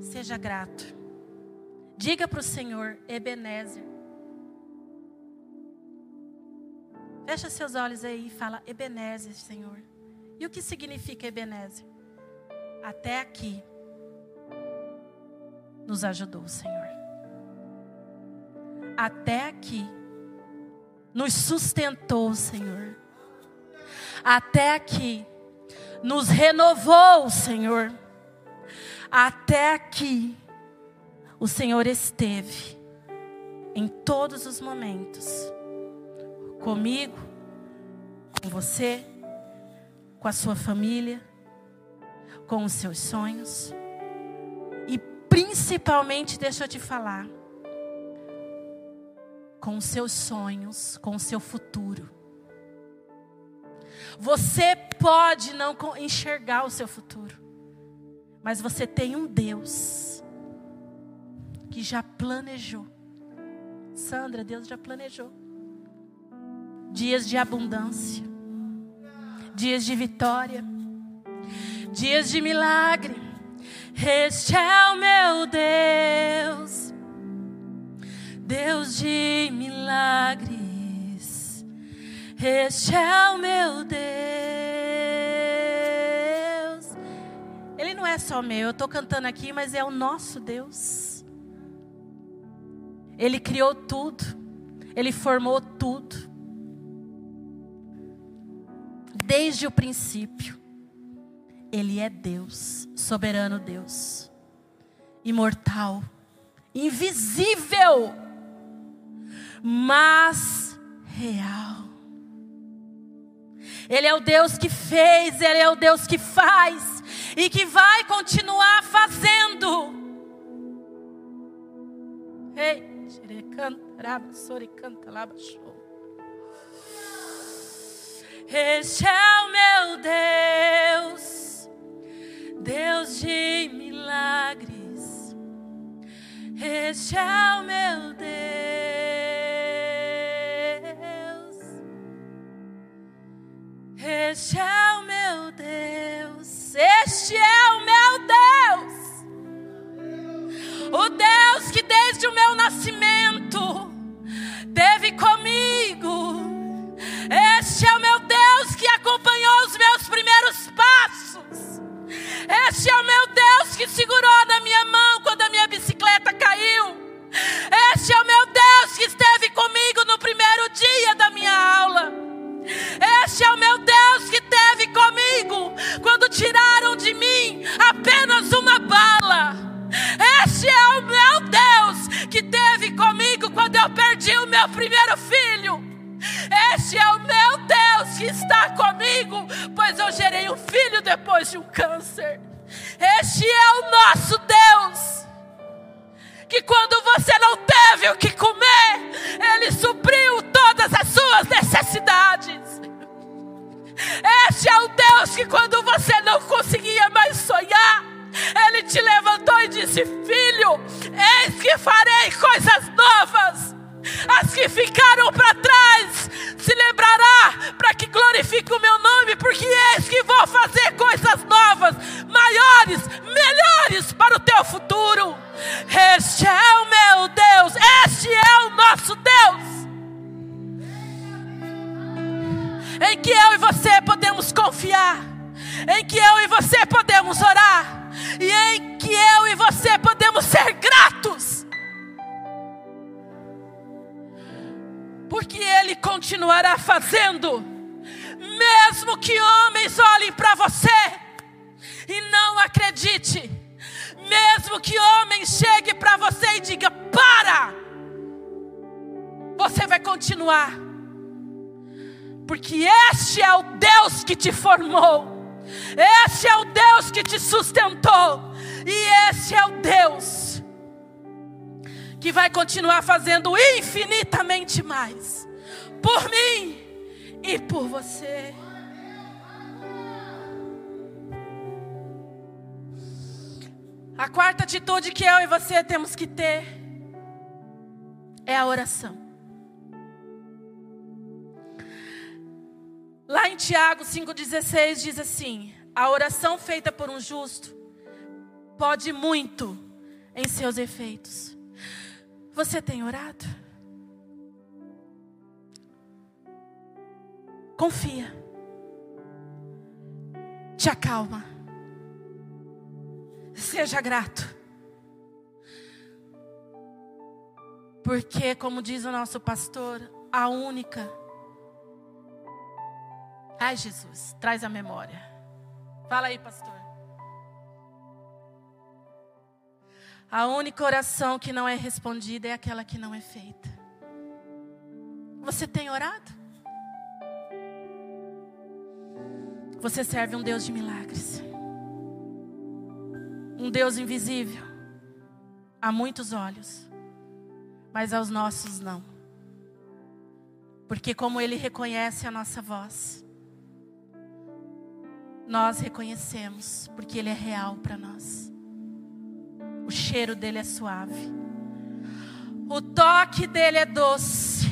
seja 0.00 0.36
grato. 0.36 0.96
Diga 1.96 2.26
para 2.26 2.40
o 2.40 2.42
Senhor, 2.42 2.98
Ebenezer. 3.06 3.91
Fecha 7.26 7.48
seus 7.48 7.74
olhos 7.74 8.04
aí 8.04 8.26
e 8.26 8.30
fala, 8.30 8.62
Ebenezer, 8.66 9.34
Senhor. 9.34 9.78
E 10.38 10.46
o 10.46 10.50
que 10.50 10.60
significa 10.60 11.26
Ebenezer? 11.26 11.92
até 12.82 13.20
aqui 13.20 13.62
nos 15.86 16.04
ajudou, 16.04 16.46
Senhor. 16.48 16.88
Até 18.96 19.48
aqui 19.48 19.88
nos 21.14 21.32
sustentou, 21.32 22.34
Senhor. 22.34 22.96
Até 24.24 24.74
aqui 24.74 25.26
nos 26.02 26.28
renovou, 26.28 27.30
Senhor. 27.30 27.92
Até 29.10 29.74
aqui 29.74 30.36
o 31.38 31.46
Senhor 31.46 31.86
esteve 31.86 32.78
em 33.74 33.88
todos 33.88 34.46
os 34.46 34.60
momentos 34.60 35.52
comigo, 36.62 37.16
com 38.40 38.48
você, 38.48 39.04
com 40.18 40.28
a 40.28 40.32
sua 40.32 40.56
família 40.56 41.20
com 42.52 42.64
os 42.64 42.72
seus 42.72 42.98
sonhos. 42.98 43.72
E 44.86 44.98
principalmente, 45.26 46.38
deixa 46.38 46.64
eu 46.64 46.68
te 46.68 46.78
falar, 46.78 47.26
com 49.58 49.78
os 49.78 49.86
seus 49.86 50.12
sonhos, 50.12 50.98
com 50.98 51.16
o 51.16 51.18
seu 51.18 51.40
futuro. 51.40 52.10
Você 54.18 54.76
pode 54.98 55.54
não 55.54 55.74
enxergar 55.96 56.64
o 56.64 56.70
seu 56.70 56.86
futuro, 56.86 57.38
mas 58.42 58.60
você 58.60 58.86
tem 58.86 59.16
um 59.16 59.26
Deus 59.26 60.22
que 61.70 61.82
já 61.82 62.02
planejou. 62.02 62.86
Sandra, 63.94 64.44
Deus 64.44 64.66
já 64.68 64.76
planejou. 64.76 65.41
Dias 66.92 67.28
de 67.28 67.36
abundância, 67.36 68.24
dias 69.54 69.84
de 69.84 69.96
vitória 69.96 70.72
dias 71.92 72.30
de 72.30 72.40
milagre. 72.40 73.14
Este 73.94 74.56
é 74.56 74.90
o 74.90 74.96
meu 74.96 75.46
Deus, 75.46 76.92
Deus 78.40 78.96
de 78.96 79.50
milagres. 79.52 80.52
Este 82.42 82.94
é 82.94 83.30
o 83.30 83.38
meu 83.38 83.84
Deus. 83.84 84.00
Ele 87.78 87.94
não 87.94 88.04
é 88.06 88.18
só 88.18 88.42
meu, 88.42 88.58
eu 88.58 88.70
estou 88.70 88.88
cantando 88.88 89.28
aqui, 89.28 89.52
mas 89.52 89.74
é 89.74 89.84
o 89.84 89.90
nosso 89.90 90.40
Deus. 90.40 91.24
Ele 93.18 93.38
criou 93.38 93.74
tudo, 93.74 94.24
Ele 94.96 95.12
formou 95.12 95.60
tudo, 95.60 96.16
desde 99.32 99.66
o 99.66 99.70
princípio. 99.70 100.60
Ele 101.72 101.98
é 101.98 102.10
Deus, 102.10 102.86
soberano 102.94 103.58
Deus, 103.58 104.30
imortal, 105.24 106.02
invisível, 106.74 108.14
mas 109.62 110.78
real. 111.06 111.88
Ele 113.88 114.06
é 114.06 114.14
o 114.14 114.20
Deus 114.20 114.58
que 114.58 114.68
fez, 114.68 115.40
Ele 115.40 115.60
é 115.60 115.70
o 115.70 115.76
Deus 115.76 116.06
que 116.06 116.18
faz 116.18 117.02
e 117.34 117.48
que 117.48 117.64
vai 117.64 118.04
continuar 118.04 118.82
fazendo. 118.82 119.94
Ei, 122.54 122.82
Este 128.54 129.06
é 129.06 129.10
o 129.10 129.50
meu 129.50 129.96
Deus. 129.96 131.42
Deus 132.62 133.18
de 133.18 133.68
milagres, 133.74 135.34
este 136.56 137.16
é 137.16 137.58
o 137.58 137.64
meu 137.64 138.14
Deus, 138.14 138.28
este 143.98 144.58
é 144.60 144.92
o 144.96 145.02
meu 145.02 145.50
Deus, 145.50 146.74
este 146.76 147.36
é 147.36 147.72
o 147.72 147.80
meu 147.84 148.18
Deus, 148.28 148.94
o 150.92 151.08
Deus 151.08 151.70
que 151.72 151.82
desde 151.82 152.28
o 152.28 152.32
meu 152.32 152.54
nascimento 152.54 153.92
teve 154.72 155.10
comigo, 155.12 156.51
passos. 160.74 161.80
Este 162.68 162.90
é 162.90 162.96
o 162.96 163.04
meu 163.04 163.26
Deus 163.28 163.76
que 163.76 163.88
segurou 163.88 164.46
na 164.46 164.60
minha 164.60 164.84
mão 164.86 165.20
quando 165.22 165.42
a 165.42 165.48
minha 165.48 165.66
bicicleta 165.66 166.32
caiu. 166.32 166.96
Este 167.94 168.12
é 168.12 168.20
o 168.20 168.26
meu 168.26 168.46
Deus 168.46 168.96
que 168.96 169.04
esteve 169.04 169.50
comigo 169.50 170.04
no 170.06 170.18
primeiro 170.18 170.68
dia 170.70 171.14
da 171.14 171.30
minha 171.30 171.54
aula. 171.54 172.12
Este 173.24 173.44
é 173.44 173.50
o 173.50 173.56
meu 173.56 173.71
depois 191.02 191.50
de 191.50 191.58
um 191.58 191.62
câncer. 191.62 192.40
Este 193.20 193.44
é 193.44 193.70
o 193.72 193.90
nosso 193.90 194.38
Deus. 194.38 195.26
Que 196.48 196.62
quando 196.62 197.02
você 197.02 197.38
não 197.38 197.56
teve 197.56 198.08
o 198.10 198.16
que 198.16 198.30
comer, 198.32 199.00
Ele 199.54 199.72
supriu 199.72 200.42
todas 200.42 200.92
as 200.92 201.08
suas 201.08 201.48
necessidades. 201.48 202.80
Este 204.48 204.68
é 204.68 204.80
o 204.80 204.88
Deus 204.88 205.36
que, 205.36 205.44
quando 205.46 205.82
você 205.82 206.20
não 206.22 206.40
conseguia 206.42 207.08
mais 207.10 207.36
sonhar, 207.36 208.04
Ele 208.66 208.82
te 208.82 209.00
levantou 209.00 209.60
e 209.60 209.68
disse: 209.68 210.04
Filho, 210.04 210.80
eis 211.44 211.60
que 211.60 211.78
farei 211.78 212.30
coisas 212.32 212.90
novas. 212.94 213.81
As 214.40 214.52
que 214.54 214.68
ficaram 214.68 215.32
para 215.32 215.54
trás 215.54 216.30
se 216.58 216.74
lembrará 216.74 217.72
para 217.78 217.94
que 217.94 218.06
glorifique 218.06 218.72
o 218.72 218.80
meu 218.80 218.98
nome, 218.98 219.36
porque 219.36 219.64
eis 219.64 220.08
que 220.08 220.22
vou 220.22 220.46
fazer 220.46 220.92
coisas 220.92 221.44
novas, 221.44 221.96
maiores, 222.28 223.00
melhores 223.22 224.12
para 224.12 224.36
o 224.36 224.40
teu 224.40 224.64
futuro. 224.64 225.36
Este 226.16 226.46
é 226.46 226.78
o 226.78 226.84
meu 226.84 227.28
Deus, 227.28 227.74
este 228.04 228.28
é 228.28 228.58
o 228.64 228.70
nosso 228.70 229.16
Deus. 229.16 229.72
Em 233.10 233.18
que 233.18 233.30
eu 233.30 233.54
e 233.54 233.58
você 233.58 234.00
podemos 234.02 234.52
confiar, 234.52 235.18
em 235.96 236.04
que 236.04 236.18
eu 236.18 236.40
e 236.40 236.46
você 236.46 236.86
podemos 236.86 237.40
orar, 237.40 238.10
e 238.38 238.50
em 238.50 238.98
que 238.98 239.12
eu 239.12 239.48
e 239.48 239.54
você 239.56 239.98
podemos 239.98 240.44
ser 240.44 240.72
gratos. 240.74 241.61
Porque 245.32 245.56
Ele 245.56 245.96
continuará 245.96 246.76
fazendo, 246.76 247.64
mesmo 248.38 249.16
que 249.16 249.32
homens 249.40 249.98
olhem 249.98 250.30
para 250.30 250.54
você 250.56 250.90
e 252.06 252.20
não 252.30 252.58
acredite, 252.58 253.50
mesmo 254.28 254.78
que 254.78 254.98
homens 254.98 255.48
chegue 255.58 255.94
para 255.94 256.18
você 256.18 256.56
e 256.56 256.60
diga 256.60 256.90
para, 256.90 257.72
você 259.56 259.86
vai 259.86 260.00
continuar, 260.00 260.74
porque 262.46 262.86
este 263.10 263.40
é 263.40 263.54
o 263.54 263.62
Deus 263.78 264.22
que 264.24 264.36
te 264.36 264.52
formou, 264.52 265.26
este 266.28 266.46
é 266.46 266.56
o 266.58 266.66
Deus 266.66 267.10
que 267.10 267.22
te 267.22 267.40
sustentou, 267.40 268.52
e 268.86 269.30
esse 269.30 269.54
é 269.54 269.64
o 269.64 269.80
Deus 269.80 270.51
que 272.22 272.30
vai 272.30 272.48
continuar 272.48 273.02
fazendo 273.02 273.52
infinitamente 273.76 274.80
mais 274.80 275.44
por 276.00 276.30
mim 276.30 276.78
e 277.42 277.58
por 277.58 277.88
você. 277.88 278.54
A 284.16 284.28
quarta 284.28 284.62
atitude 284.62 285.10
que 285.10 285.24
eu 285.24 285.40
e 285.40 285.48
você 285.48 285.82
temos 285.82 286.14
que 286.14 286.28
ter 286.28 286.64
é 288.46 288.56
a 288.56 288.66
oração. 288.66 289.18
Lá 293.26 293.48
em 293.48 293.56
Tiago 293.56 294.04
5,16 294.04 295.02
diz 295.02 295.18
assim: 295.18 295.74
A 295.92 296.08
oração 296.08 296.56
feita 296.56 296.92
por 296.92 297.10
um 297.10 297.18
justo 297.18 297.74
pode 298.78 299.12
muito 299.12 299.76
em 300.36 300.46
seus 300.46 300.78
efeitos. 300.78 301.51
Você 302.52 302.82
tem 302.82 303.02
orado? 303.02 303.44
Confia. 307.78 308.32
Te 310.76 310.90
acalma. 310.90 311.44
Seja 313.54 314.00
grato. 314.00 314.42
Porque, 318.04 318.54
como 318.54 318.82
diz 318.82 319.04
o 319.04 319.12
nosso 319.12 319.40
pastor, 319.40 320.00
a 320.30 320.48
única. 320.48 321.08
Ai, 323.58 323.76
Jesus, 323.76 324.34
traz 324.40 324.64
a 324.64 324.68
memória. 324.68 325.20
Fala 326.08 326.26
aí, 326.26 326.38
pastor. 326.38 326.81
A 330.32 330.46
única 330.46 330.82
oração 330.82 331.38
que 331.38 331.52
não 331.52 331.68
é 331.68 331.74
respondida 331.74 332.48
é 332.48 332.54
aquela 332.54 332.82
que 332.82 332.96
não 332.96 333.14
é 333.14 333.20
feita. 333.20 333.68
Você 335.42 335.66
tem 335.66 335.90
orado? 335.90 336.32
Você 339.78 340.02
serve 340.02 340.34
um 340.34 340.42
Deus 340.42 340.64
de 340.64 340.72
milagres. 340.72 341.42
Um 343.58 343.70
Deus 343.70 343.98
invisível. 343.98 344.64
A 345.82 345.92
muitos 345.92 346.32
olhos. 346.32 346.88
Mas 347.92 348.14
aos 348.14 348.30
nossos 348.30 348.80
não. 348.80 349.04
Porque 350.88 351.14
como 351.14 351.42
Ele 351.42 351.56
reconhece 351.56 352.26
a 352.26 352.30
nossa 352.30 352.62
voz, 352.62 353.22
nós 355.46 355.78
reconhecemos, 355.78 356.88
porque 356.96 357.18
Ele 357.18 357.28
é 357.28 357.34
real 357.34 357.76
para 357.76 357.98
nós. 357.98 358.51
O 359.86 359.90
cheiro 359.90 360.34
dele 360.34 360.58
é 360.58 360.64
suave. 360.64 361.30
O 362.68 362.80
toque 362.80 363.46
dele 363.46 363.78
é 363.78 363.86
doce. 363.86 364.66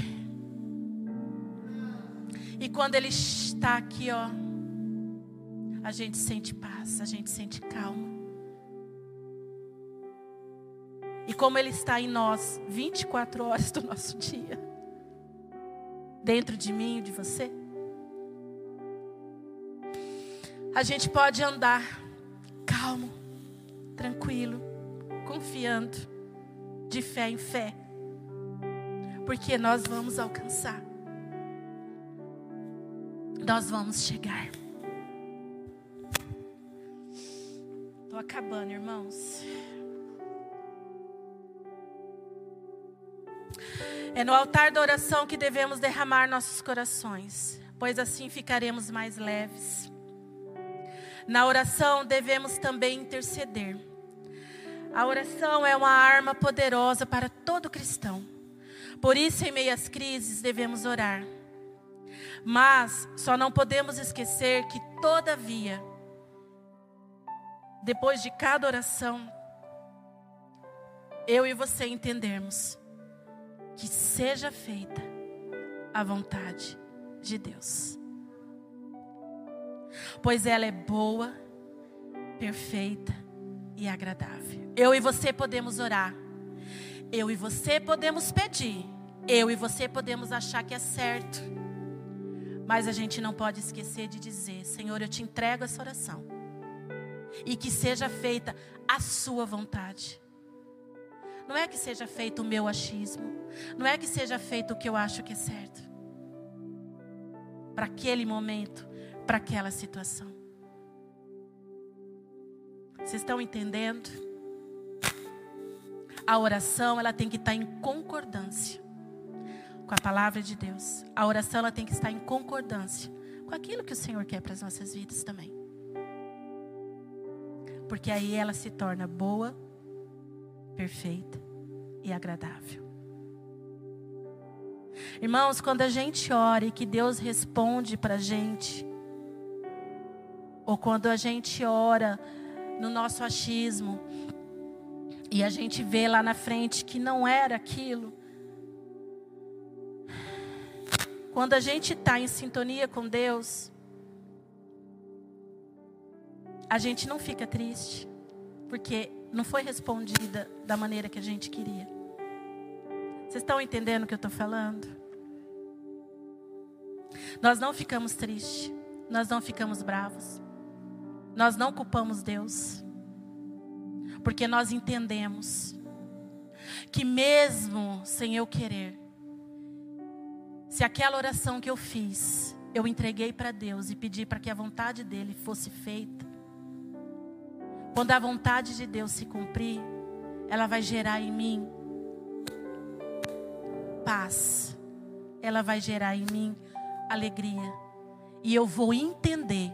E 2.59 2.69
quando 2.69 2.95
ele 2.95 3.09
está 3.09 3.77
aqui, 3.77 4.11
ó, 4.11 4.29
a 5.83 5.93
gente 5.93 6.17
sente 6.17 6.55
paz, 6.55 7.01
a 7.01 7.05
gente 7.05 7.31
sente 7.31 7.61
calma. 7.61 8.09
E 11.27 11.33
como 11.33 11.59
ele 11.59 11.71
está 11.71 12.01
em 12.01 12.09
nós 12.09 12.61
24 12.69 13.45
horas 13.45 13.71
do 13.71 13.83
nosso 13.83 14.19
dia, 14.19 14.59
dentro 16.23 16.57
de 16.57 16.73
mim 16.73 16.99
e 16.99 17.03
de 17.03 17.13
você, 17.13 17.51
a 20.75 20.83
gente 20.83 21.09
pode 21.09 21.43
andar 21.43 22.01
calmo, 22.67 23.11
tranquilo, 23.97 24.61
confiando 25.31 25.97
de 26.89 27.01
fé 27.01 27.31
em 27.31 27.39
fé, 27.39 27.73
porque 29.25 29.57
nós 29.57 29.85
vamos 29.87 30.19
alcançar, 30.19 30.83
nós 33.47 33.71
vamos 33.71 34.03
chegar. 34.03 34.49
Estou 38.03 38.19
acabando, 38.19 38.73
irmãos. 38.73 39.45
É 44.17 44.25
no 44.25 44.35
altar 44.35 44.73
da 44.73 44.81
oração 44.81 45.29
que 45.29 45.37
devemos 45.37 45.79
derramar 45.79 46.29
nossos 46.29 46.61
corações, 46.61 47.63
pois 47.79 48.01
assim 48.01 48.29
ficaremos 48.29 48.91
mais 48.91 49.17
leves. 49.17 49.93
Na 51.29 51.47
oração 51.47 52.05
devemos 52.05 52.59
também 52.59 52.99
interceder 52.99 53.90
a 54.95 55.07
oração 55.07 55.65
é 55.65 55.77
uma 55.77 55.91
arma 55.91 56.35
poderosa 56.35 57.07
para 57.07 57.29
todo 57.29 57.71
cristão. 57.71 58.25
Por 59.01 59.17
isso, 59.17 59.45
em 59.45 59.53
meio 59.53 59.73
às 59.73 59.89
crises, 59.89 60.43
devemos 60.43 60.85
orar. 60.85 61.25
Mas 62.45 63.09
só 63.17 63.37
não 63.37 63.53
podemos 63.53 63.99
esquecer 63.99 64.67
que, 64.67 64.81
todavia, 65.01 65.81
depois 67.83 68.23
de 68.23 68.31
cada 68.33 68.67
oração, 68.67 69.33
eu 71.27 71.47
e 71.47 71.55
você 71.55 71.87
entendermos 71.87 72.79
que 73.77 73.87
seja 73.87 74.51
feita 74.51 75.01
a 75.95 76.03
vontade 76.03 76.77
de 77.23 77.39
Deus. 77.39 77.99
Pois 80.23 80.47
ela 80.47 80.67
é 80.67 80.73
boa, 80.73 81.33
perfeita 82.39 83.30
e 83.81 83.89
agradável. 83.89 84.73
Eu 84.77 84.95
e 84.95 85.01
você 85.01 85.33
podemos 85.33 85.79
orar. 85.79 86.15
Eu 87.11 87.31
e 87.31 87.35
você 87.35 87.81
podemos 87.81 88.31
pedir. 88.31 88.85
Eu 89.27 89.51
e 89.51 89.57
você 89.57 89.89
podemos 89.89 90.31
achar 90.31 90.63
que 90.63 90.75
é 90.75 90.79
certo. 90.79 91.41
Mas 92.67 92.87
a 92.87 92.93
gente 92.93 93.23
não 93.23 93.33
pode 93.33 93.59
esquecer 93.59 94.07
de 94.07 94.21
dizer: 94.21 94.67
Senhor, 94.67 95.01
eu 95.01 95.09
te 95.09 95.23
entrego 95.23 95.65
essa 95.65 95.81
oração. 95.81 96.27
E 97.47 97.57
que 97.57 97.71
seja 97.71 98.09
feita 98.11 98.55
a 98.87 99.01
sua 99.01 99.47
vontade. 99.47 100.21
Não 101.49 101.57
é 101.57 101.67
que 101.67 101.79
seja 101.79 102.07
feito 102.07 102.43
o 102.43 102.45
meu 102.45 102.69
achismo. 102.69 103.25
Não 103.79 103.87
é 103.87 103.97
que 103.97 104.07
seja 104.07 104.39
feito 104.39 104.75
o 104.75 104.77
que 104.77 104.89
eu 104.89 104.95
acho 104.95 105.23
que 105.23 105.33
é 105.33 105.37
certo. 105.37 105.81
Para 107.75 107.87
aquele 107.87 108.27
momento, 108.27 108.87
para 109.27 109.39
aquela 109.39 109.71
situação. 109.71 110.40
Vocês 113.05 113.23
estão 113.23 113.41
entendendo? 113.41 114.09
A 116.27 116.39
oração, 116.39 117.01
ela 117.01 117.13
tem 117.13 117.29
que 117.29 117.37
estar 117.37 117.55
em 117.55 117.67
concordância 117.81 118.81
com 119.87 119.95
a 119.95 120.01
palavra 120.01 120.41
de 120.41 120.55
Deus. 120.55 121.05
A 121.17 121.27
oração, 121.27 121.59
ela 121.59 121.73
tem 121.73 121.85
que 121.85 121.93
estar 121.93 122.11
em 122.11 122.21
concordância 122.21 123.11
com 123.47 123.55
aquilo 123.55 123.83
que 123.83 123.93
o 123.93 123.97
Senhor 123.97 124.25
quer 124.25 124.41
para 124.41 124.53
as 124.53 124.63
nossas 124.63 124.95
vidas 124.95 125.25
também. 125.25 125.53
Porque 127.89 128.13
aí 128.13 128.35
ela 128.35 128.53
se 128.53 128.71
torna 128.71 129.09
boa, 129.09 129.57
perfeita 130.77 131.43
e 132.05 132.13
agradável. 132.13 132.89
Irmãos, 135.21 135.61
quando 135.61 135.83
a 135.83 135.89
gente 135.89 136.33
ora 136.33 136.65
e 136.65 136.71
que 136.71 136.87
Deus 136.87 137.19
responde 137.19 137.97
para 137.97 138.15
a 138.15 138.19
gente, 138.19 138.87
ou 140.65 140.79
quando 140.79 141.07
a 141.07 141.17
gente 141.17 141.65
ora 141.65 142.17
no 142.81 142.89
nosso 142.89 143.23
achismo 143.23 144.01
e 145.31 145.45
a 145.45 145.49
gente 145.49 145.83
vê 145.83 146.09
lá 146.09 146.23
na 146.23 146.35
frente 146.35 146.85
que 146.85 146.99
não 146.99 147.27
era 147.29 147.55
aquilo. 147.55 148.13
Quando 151.33 151.53
a 151.53 151.61
gente 151.61 151.93
está 151.93 152.19
em 152.19 152.27
sintonia 152.27 152.89
com 152.89 153.07
Deus, 153.07 153.71
a 156.69 156.79
gente 156.79 157.09
não 157.09 157.19
fica 157.19 157.47
triste, 157.47 158.09
porque 158.69 159.13
não 159.33 159.45
foi 159.45 159.63
respondida 159.63 160.51
da 160.67 160.77
maneira 160.77 161.09
que 161.09 161.19
a 161.19 161.23
gente 161.23 161.49
queria. 161.49 161.87
Vocês 163.29 163.43
estão 163.43 163.61
entendendo 163.61 164.03
o 164.03 164.07
que 164.09 164.15
eu 164.15 164.17
estou 164.17 164.31
falando? 164.31 164.89
Nós 167.41 167.61
não 167.61 167.73
ficamos 167.73 168.15
tristes, 168.17 168.73
nós 169.09 169.29
não 169.29 169.41
ficamos 169.41 169.83
bravos, 169.83 170.43
nós 171.35 171.57
não 171.57 171.73
culpamos 171.73 172.23
Deus, 172.23 172.85
porque 174.23 174.47
nós 174.47 174.73
entendemos 174.73 175.75
que, 176.91 177.05
mesmo 177.05 178.01
sem 178.05 178.37
eu 178.37 178.47
querer, 178.47 178.99
se 180.69 180.85
aquela 180.85 181.17
oração 181.17 181.61
que 181.61 181.71
eu 181.71 181.77
fiz, 181.77 182.57
eu 182.75 182.87
entreguei 182.87 183.33
para 183.33 183.51
Deus 183.51 183.91
e 183.91 183.97
pedi 183.97 184.25
para 184.25 184.39
que 184.39 184.51
a 184.51 184.55
vontade 184.55 185.03
dele 185.03 185.35
fosse 185.35 185.71
feita, 185.71 186.27
quando 187.95 188.13
a 188.13 188.19
vontade 188.19 188.77
de 188.77 188.87
Deus 188.87 189.11
se 189.11 189.27
cumprir, 189.27 189.81
ela 190.49 190.67
vai 190.67 190.81
gerar 190.81 191.21
em 191.21 191.33
mim 191.33 191.69
paz, 194.05 194.79
ela 195.43 195.63
vai 195.63 195.81
gerar 195.81 196.17
em 196.17 196.25
mim 196.31 196.57
alegria, 197.09 197.73
e 198.43 198.55
eu 198.55 198.67
vou 198.67 198.95
entender 198.95 199.73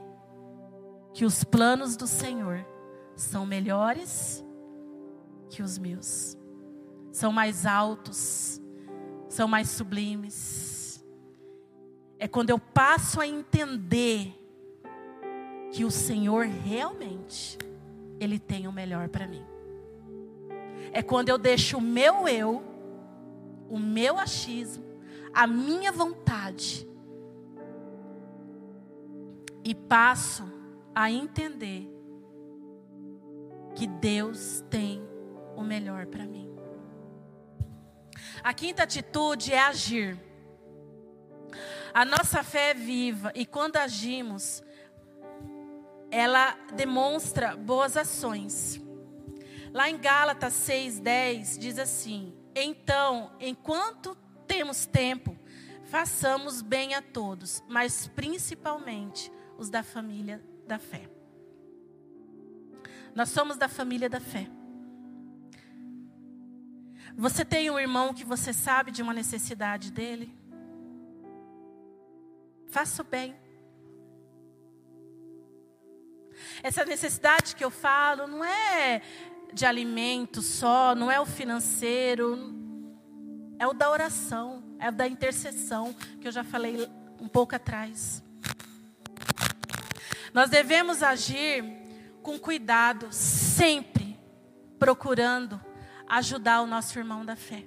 que 1.16 1.24
os 1.24 1.42
planos 1.42 1.96
do 1.96 2.07
Senhor 2.07 2.62
são 3.14 3.46
melhores 3.46 4.44
que 5.48 5.62
os 5.62 5.79
meus, 5.79 6.37
são 7.11 7.33
mais 7.33 7.64
altos, 7.64 8.61
são 9.26 9.48
mais 9.48 9.70
sublimes. 9.70 11.02
É 12.18 12.29
quando 12.29 12.50
eu 12.50 12.59
passo 12.59 13.18
a 13.18 13.26
entender 13.26 14.38
que 15.72 15.87
o 15.87 15.90
Senhor 15.90 16.44
realmente 16.44 17.57
ele 18.20 18.38
tem 18.38 18.68
o 18.68 18.72
melhor 18.72 19.09
para 19.09 19.26
mim. 19.26 19.42
É 20.92 21.02
quando 21.02 21.31
eu 21.31 21.38
deixo 21.38 21.79
o 21.79 21.81
meu 21.81 22.29
eu, 22.29 22.62
o 23.70 23.79
meu 23.79 24.18
achismo, 24.18 24.85
a 25.33 25.46
minha 25.46 25.90
vontade 25.90 26.87
e 29.64 29.74
passo 29.74 30.56
a 30.97 31.11
entender 31.11 31.87
que 33.75 33.87
Deus 33.87 34.65
tem 34.71 35.07
o 35.55 35.63
melhor 35.63 36.07
para 36.07 36.25
mim. 36.25 36.51
A 38.43 38.55
quinta 38.55 38.85
atitude 38.85 39.53
é 39.53 39.59
agir. 39.59 40.19
A 41.93 42.03
nossa 42.03 42.43
fé 42.43 42.71
é 42.71 42.75
viva 42.75 43.31
e 43.35 43.45
quando 43.45 43.77
agimos, 43.77 44.63
ela 46.11 46.57
demonstra 46.75 47.55
boas 47.55 47.95
ações. 47.95 48.81
Lá 49.75 49.91
em 49.91 49.99
Gálatas 49.99 50.55
6:10 50.55 51.59
diz 51.59 51.79
assim: 51.79 52.35
"Então, 52.55 53.33
enquanto 53.39 54.17
temos 54.47 54.87
tempo, 54.87 55.37
façamos 55.85 56.63
bem 56.63 56.95
a 56.95 57.03
todos, 57.03 57.63
mas 57.69 58.09
principalmente 58.09 59.31
os 59.59 59.69
da 59.69 59.83
família 59.83 60.43
da 60.66 60.79
fé." 60.79 61.09
Nós 63.14 63.31
somos 63.31 63.57
da 63.57 63.68
família 63.68 64.11
da 64.11 64.20
fé. 64.20 64.46
Você 67.16 67.46
tem 67.46 67.70
um 67.70 67.79
irmão 67.79 68.12
que 68.12 68.24
você 68.24 68.52
sabe 68.52 68.90
de 68.90 69.00
uma 69.00 69.14
necessidade 69.14 69.90
dele? 69.90 70.37
Faça 72.66 73.00
o 73.00 73.05
bem. 73.05 73.35
Essa 76.62 76.85
necessidade 76.85 77.57
que 77.57 77.64
eu 77.64 77.70
falo 77.70 78.26
não 78.26 78.44
é 78.44 79.00
de 79.52 79.64
alimento 79.64 80.42
só, 80.42 80.94
não 80.94 81.11
é 81.11 81.18
o 81.18 81.24
financeiro, 81.24 82.55
é 83.59 83.66
o 83.66 83.72
da 83.72 83.90
oração, 83.90 84.62
é 84.79 84.90
o 84.90 84.92
da 84.92 85.09
intercessão, 85.09 85.94
que 86.20 86.29
eu 86.29 86.33
já 86.33 86.44
falei 86.44 86.87
um 87.18 87.29
pouco 87.29 87.57
atrás. 87.57 88.22
Nós 90.37 90.51
devemos 90.51 91.03
agir 91.03 91.64
com 92.22 92.38
cuidado, 92.38 93.11
sempre 93.11 94.20
procurando 94.79 95.59
ajudar 96.07 96.61
o 96.61 96.66
nosso 96.66 96.99
irmão 96.99 97.25
da 97.25 97.35
fé. 97.35 97.66